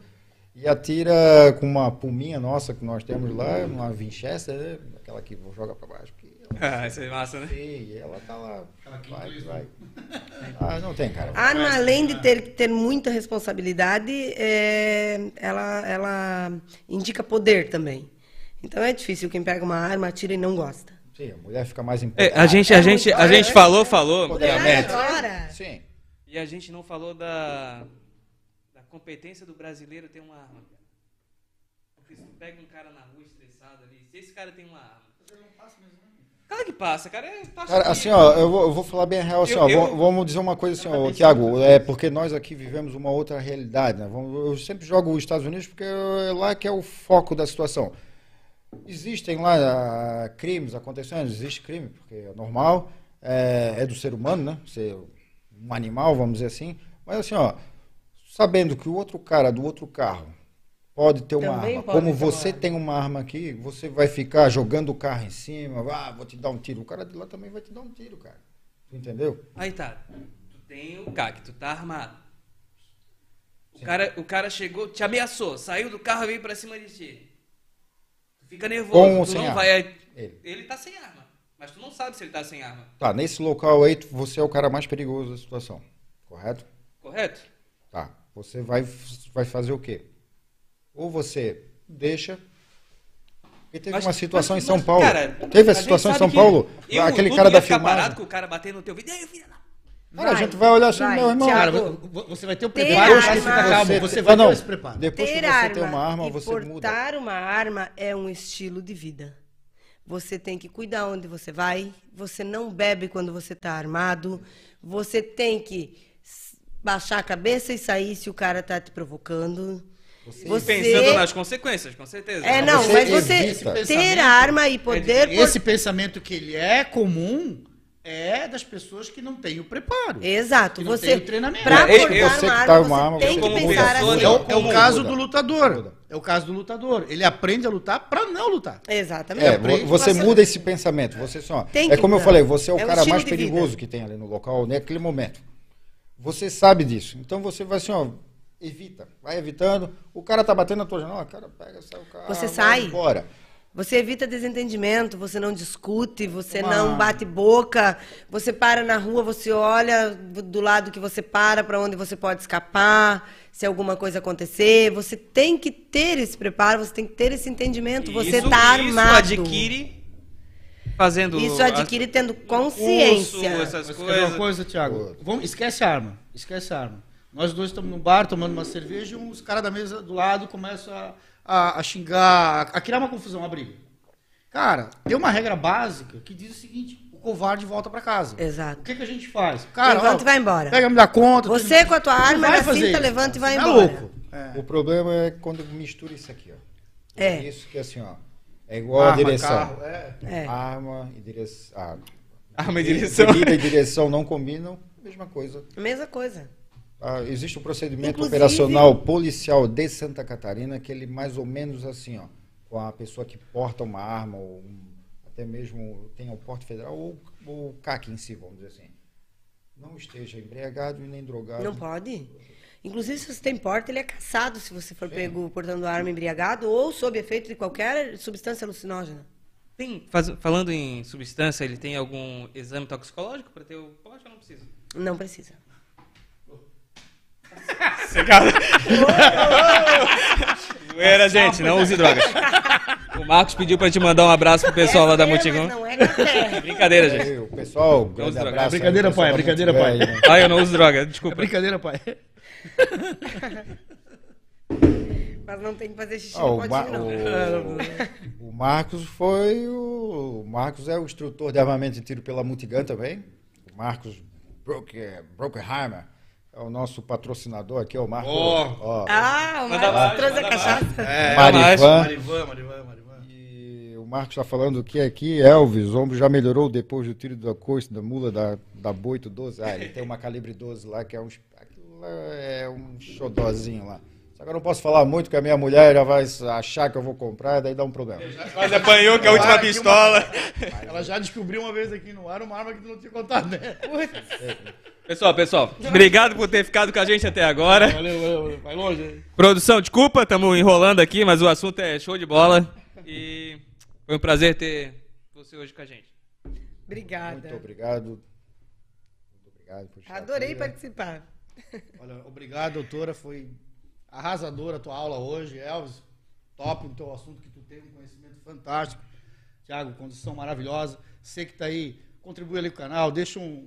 [0.54, 4.78] e atira com uma puminha nossa que nós temos lá, uma Winchester, né?
[4.96, 6.14] aquela que joga para baixo.
[6.60, 7.46] Ah, isso é massa, né?
[7.46, 8.64] feia, ela tá lá,
[9.08, 9.66] vai, vai.
[10.60, 11.32] Ah, não tem, cara.
[11.34, 16.52] A arma, além de ter que ter muita responsabilidade, é, ela, ela
[16.88, 18.10] indica poder também.
[18.62, 20.92] Então é difícil quem pega uma arma, atira e não gosta.
[21.16, 22.38] Sim, a mulher fica mais É, importante.
[22.38, 24.90] a gente, a É gente, a gente é- falou, falou, Empoderamento.
[24.90, 25.82] Agora, Sim.
[26.26, 27.84] e a gente não falou da,
[28.74, 30.62] da competência do brasileiro ter uma arma.
[31.96, 34.78] Porque se tu pega um cara na rua estressado ali, se esse cara tem uma
[34.78, 35.04] arma.
[36.48, 37.26] Claro que passa, cara.
[37.26, 39.60] É, passa Cara, assim, ó, eu vou, eu vou falar bem a real, assim, Eu-
[39.62, 43.10] ó, eu- vamos- dizer uma coisa assim, ó, Tiago, é porque nós aqui vivemos uma
[43.10, 44.08] outra realidade, né?
[44.12, 47.92] Eu sempre jogo os Estados Unidos porque é lá que é o foco da situação.
[48.86, 52.90] Existem lá ah, crimes acontecendo, existe crime, porque é normal,
[53.22, 54.58] é, é do ser humano, né?
[54.66, 56.76] Ser um animal, vamos dizer assim.
[57.06, 57.54] Mas assim, ó,
[58.28, 60.26] sabendo que o outro cara do outro carro
[60.94, 62.60] pode ter uma Também arma, como uma você arma.
[62.60, 66.36] tem uma arma aqui, você vai ficar jogando o carro em cima, ah, vou te
[66.36, 66.80] dar um tiro.
[66.80, 68.40] O cara de lá também vai te dar um tiro, cara.
[68.88, 69.44] Tu entendeu?
[69.54, 69.96] Aí tá.
[70.50, 72.16] Tu tem o CAC, tu tá armado.
[73.74, 76.86] O cara, o cara chegou, te ameaçou, saiu do carro e veio pra cima de
[76.86, 77.28] ti.
[78.40, 79.54] Tu fica nervoso, Com tu sem não arma?
[79.56, 79.96] vai.
[80.14, 80.40] Ele.
[80.44, 81.24] Ele tá sem arma.
[81.58, 82.86] Mas tu não sabe se ele tá sem arma.
[82.98, 85.82] Tá, nesse local aí, você é o cara mais perigoso da situação,
[86.26, 86.64] correto?
[87.00, 87.40] Correto?
[87.90, 88.10] Tá.
[88.34, 88.82] Você vai,
[89.32, 90.04] vai fazer o quê?
[90.94, 92.38] Ou você deixa.
[93.64, 95.02] Porque teve Mas- uma situação mas- em São mas, Paulo.
[95.02, 96.70] cara, teve a gente situação em São que Paulo.
[96.88, 97.96] eu, aquele cara da ficar filmagem.
[97.98, 99.12] parado com o cara batendo no teu vídeo.
[99.12, 99.54] Ei, filha da...
[100.16, 101.48] Cara, a gente vai olhar assim, vai, meu irmão.
[101.48, 104.46] Cara, você vai ter o Ter preparo, arma- fica calmo, Você você tem- vai não,
[104.46, 104.98] ter esse preparo.
[105.00, 106.66] Depois ter que você arma tem uma arma, e você muda.
[106.66, 109.36] portar uma arma é um estilo de vida.
[110.06, 111.92] Você tem que cuidar onde você vai.
[112.12, 114.40] Você não bebe quando você está armado.
[114.80, 115.96] Você tem que
[116.80, 119.82] baixar a cabeça e sair se o cara tá te provocando.
[120.26, 122.46] Você, Pensando nas consequências, com certeza.
[122.46, 123.72] É, não, Você mas você evita.
[123.86, 127.62] ter arma e poder Esse pensamento que ele é comum
[128.02, 130.18] é das pessoas que não têm o preparo.
[130.22, 130.80] Exato.
[130.80, 131.64] Que não você tem o treinamento.
[131.64, 133.66] Pra É, portar eu- você uma que arma, tá você uma arma, tem você que
[133.66, 134.22] pensar assim.
[134.22, 135.08] É o, é o caso muda.
[135.10, 135.92] do lutador.
[136.10, 137.06] É o caso do lutador.
[137.08, 138.80] Ele aprende a lutar pra não lutar.
[138.88, 139.46] Exatamente.
[139.46, 141.16] É, você pra muda esse pensamento.
[141.16, 141.64] Você só.
[141.64, 142.24] Tem É que como eu mudar.
[142.26, 145.40] falei, você é o É cara mais perigoso que tem ali no local naquele momento.
[146.18, 147.16] Você sabe disso.
[147.20, 148.08] Então você vai assim, ó,
[148.66, 149.06] evita.
[149.22, 149.90] Vai evitando.
[150.12, 152.26] O cara tá batendo na tua janela, cara, pega, sai o carro.
[152.28, 152.82] Você sai.
[152.84, 153.26] embora.
[153.76, 157.98] Você evita desentendimento, você não discute, você Uma- não bate boca,
[158.30, 162.40] você para na rua, você olha do lado que você para, para onde você pode
[162.42, 164.92] escapar, se alguma coisa acontecer.
[164.92, 168.12] Você tem que ter esse preparo, você tem que ter esse entendimento.
[168.12, 169.32] Você Isso- está armado.
[169.32, 170.04] Isso adquire
[170.96, 171.40] fazendo...
[171.40, 172.46] Isso as- adquire tendo curso,
[172.78, 173.48] consciência.
[173.48, 174.36] essas Mas quer ver uma coisas.
[174.38, 175.16] coisa, Thiago?
[175.20, 176.18] Vamos, esquece a arma.
[176.32, 177.03] Esquece a arma.
[177.34, 180.46] Nós dois estamos num bar tomando uma cerveja e uns caras da mesa do lado
[180.46, 181.14] começam a,
[181.44, 183.72] a- a xingar, a, criar uma confusão, uma briga.
[184.50, 188.36] Cara, tem uma regra básica que diz o seguinte: o covarde volta pra casa.
[188.40, 188.80] Exato.
[188.82, 189.66] O que, que a gente faz?
[189.74, 190.70] Cara, Levanta ó, e vai embora.
[190.70, 191.48] Pega, me dá conta.
[191.48, 193.76] Você com a tua arma na cinta, isso, levanta e vai tá embora.
[193.76, 194.10] louco.
[194.30, 194.52] É.
[194.58, 196.56] O problema é quando mistura isso aqui, ó.
[197.16, 197.40] É.
[197.42, 198.14] Isso que é assim, ó.
[198.68, 199.48] É igual Arma, a direção.
[199.48, 200.14] carro, é.
[200.22, 200.46] É.
[200.46, 201.76] Arma e direção.
[201.76, 201.96] Ah,
[202.56, 203.26] Arma e direção.
[203.26, 205.64] Bebida e direção não combinam, mesma coisa.
[205.76, 206.48] Mesma coisa.
[207.06, 211.84] Ah, existe um procedimento Inclusive- operacional policial de Santa Catarina que ele mais ou menos
[211.84, 212.26] assim, ó,
[212.70, 214.80] com a pessoa que porta uma arma ou um-
[215.26, 218.88] até mesmo tem o porte federal ou ou o CAC em si, vamos dizer assim.
[219.76, 221.62] Não esteja embriagado e nem drogado.
[221.62, 222.26] Não pode.
[222.82, 226.70] Inclusive, se você tem porte, ele é caçado se você for pego portando arma embriagado
[226.70, 229.26] ou sob efeito de qualquer substância alucinógena.
[229.76, 234.30] Tem, faz- falando em substância, ele tem algum exame toxicológico para ter o porte ou
[234.30, 234.64] não precisa?
[234.94, 235.52] Não precisa.
[240.92, 242.24] Zoeira, gente, não use drogas.
[243.18, 245.66] O Marcos pediu para te mandar um abraço pro pessoal lá da É, Mutigão.
[245.68, 245.96] Não é.
[246.60, 247.38] Brincadeira, gente.
[247.38, 248.70] O pessoal, grande abraço.
[248.70, 249.92] Brincadeira, pai, brincadeira, pai.
[249.92, 250.20] aí, né?
[250.28, 251.36] Ah, eu não uso droga, É desculpa.
[251.36, 252.00] brincadeira, pai.
[255.46, 257.08] Mas não tem que fazer xixi Ah, no o, Ma- potinho, não.
[258.46, 260.42] o- o Marcos foi o.
[260.44, 263.22] O Marcos é o instrutor de armamento de tiro pela Multigun também.
[263.72, 264.16] O Marcos
[264.64, 266.06] Brokerheimer
[266.56, 268.32] é o nosso patrocinador aqui, ó, o Marcos.
[268.32, 268.76] Ó.
[268.80, 271.02] ó, Ah, o mais, trouxe a cachaça.
[271.02, 271.98] É, Marivan.
[271.98, 273.04] Marivan, Marivan, Marivan.
[273.28, 277.36] E o Marcos está falando que aqui, Elvis, o ombro já melhorou depois do tiro
[277.36, 279.62] da coice da mula da, da Boito 12.
[279.62, 281.28] Ah, ele tem uma calibre 12 lá, que é um,
[282.04, 284.00] é um xodózinho lá.
[284.36, 286.24] Só que eu não posso falar muito, que a minha mulher já vai
[286.58, 288.20] achar que eu vou comprar, daí dá um problema.
[288.54, 290.24] Mas apanhou que é a última pistola.
[290.84, 293.48] Ela já descobriu uma vez aqui no ar uma arma que tu não tinha contado,
[293.48, 293.76] né?
[295.06, 297.88] Pessoal, pessoal, obrigado por ter ficado com a gente até agora.
[297.90, 298.60] Valeu, valeu, valeu.
[298.60, 299.02] Vai longe.
[299.02, 299.24] hein?
[299.36, 302.74] Produção, desculpa, estamos enrolando aqui, mas o assunto é show de bola.
[303.06, 303.58] E
[304.06, 304.94] foi um prazer ter
[305.34, 306.08] você hoje com a gente.
[306.86, 307.40] Obrigada.
[307.50, 308.04] Muito obrigado.
[308.06, 310.58] Muito obrigado por Adorei aqui.
[310.58, 311.22] participar.
[312.00, 313.12] Olha, obrigado, doutora.
[313.14, 313.48] Foi
[314.14, 315.58] arrasadora a tua aula hoje.
[315.58, 316.02] Elvis,
[316.56, 319.02] top no teu assunto que tu tem um conhecimento fantástico.
[319.64, 320.98] Tiago, condição maravilhosa.
[321.22, 323.66] Você que está aí, contribui ali com o canal, deixa um,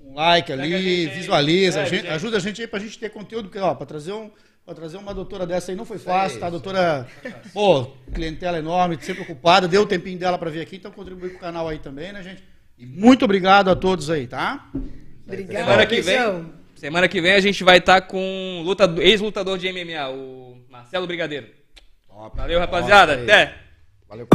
[0.00, 1.16] um like ali, a gente aí.
[1.18, 4.12] visualiza, a gente- ajuda a gente aí pra gente ter conteúdo, porque ó, para trazer
[4.12, 4.30] um
[4.64, 6.46] para trazer uma doutora dessa aí não foi fácil, tá?
[6.46, 7.08] A doutora,
[7.52, 11.36] pô, clientela enorme, sempre ocupada, deu o tempinho dela para vir aqui, então contribui com
[11.36, 12.44] o canal aí também, né, gente?
[12.78, 14.70] E muito obrigado a todos aí, tá?
[15.26, 15.64] Obrigada.
[15.64, 16.52] Semana que vem, beijão.
[16.82, 21.06] Semana que vem a gente vai estar com um lutador- ex-lutador de MMA, o Marcelo
[21.06, 21.46] Brigadeiro.
[22.34, 23.16] Valeu, rapaziada.
[23.18, 23.30] Top.
[23.30, 23.54] Até.
[24.08, 24.26] Valeu.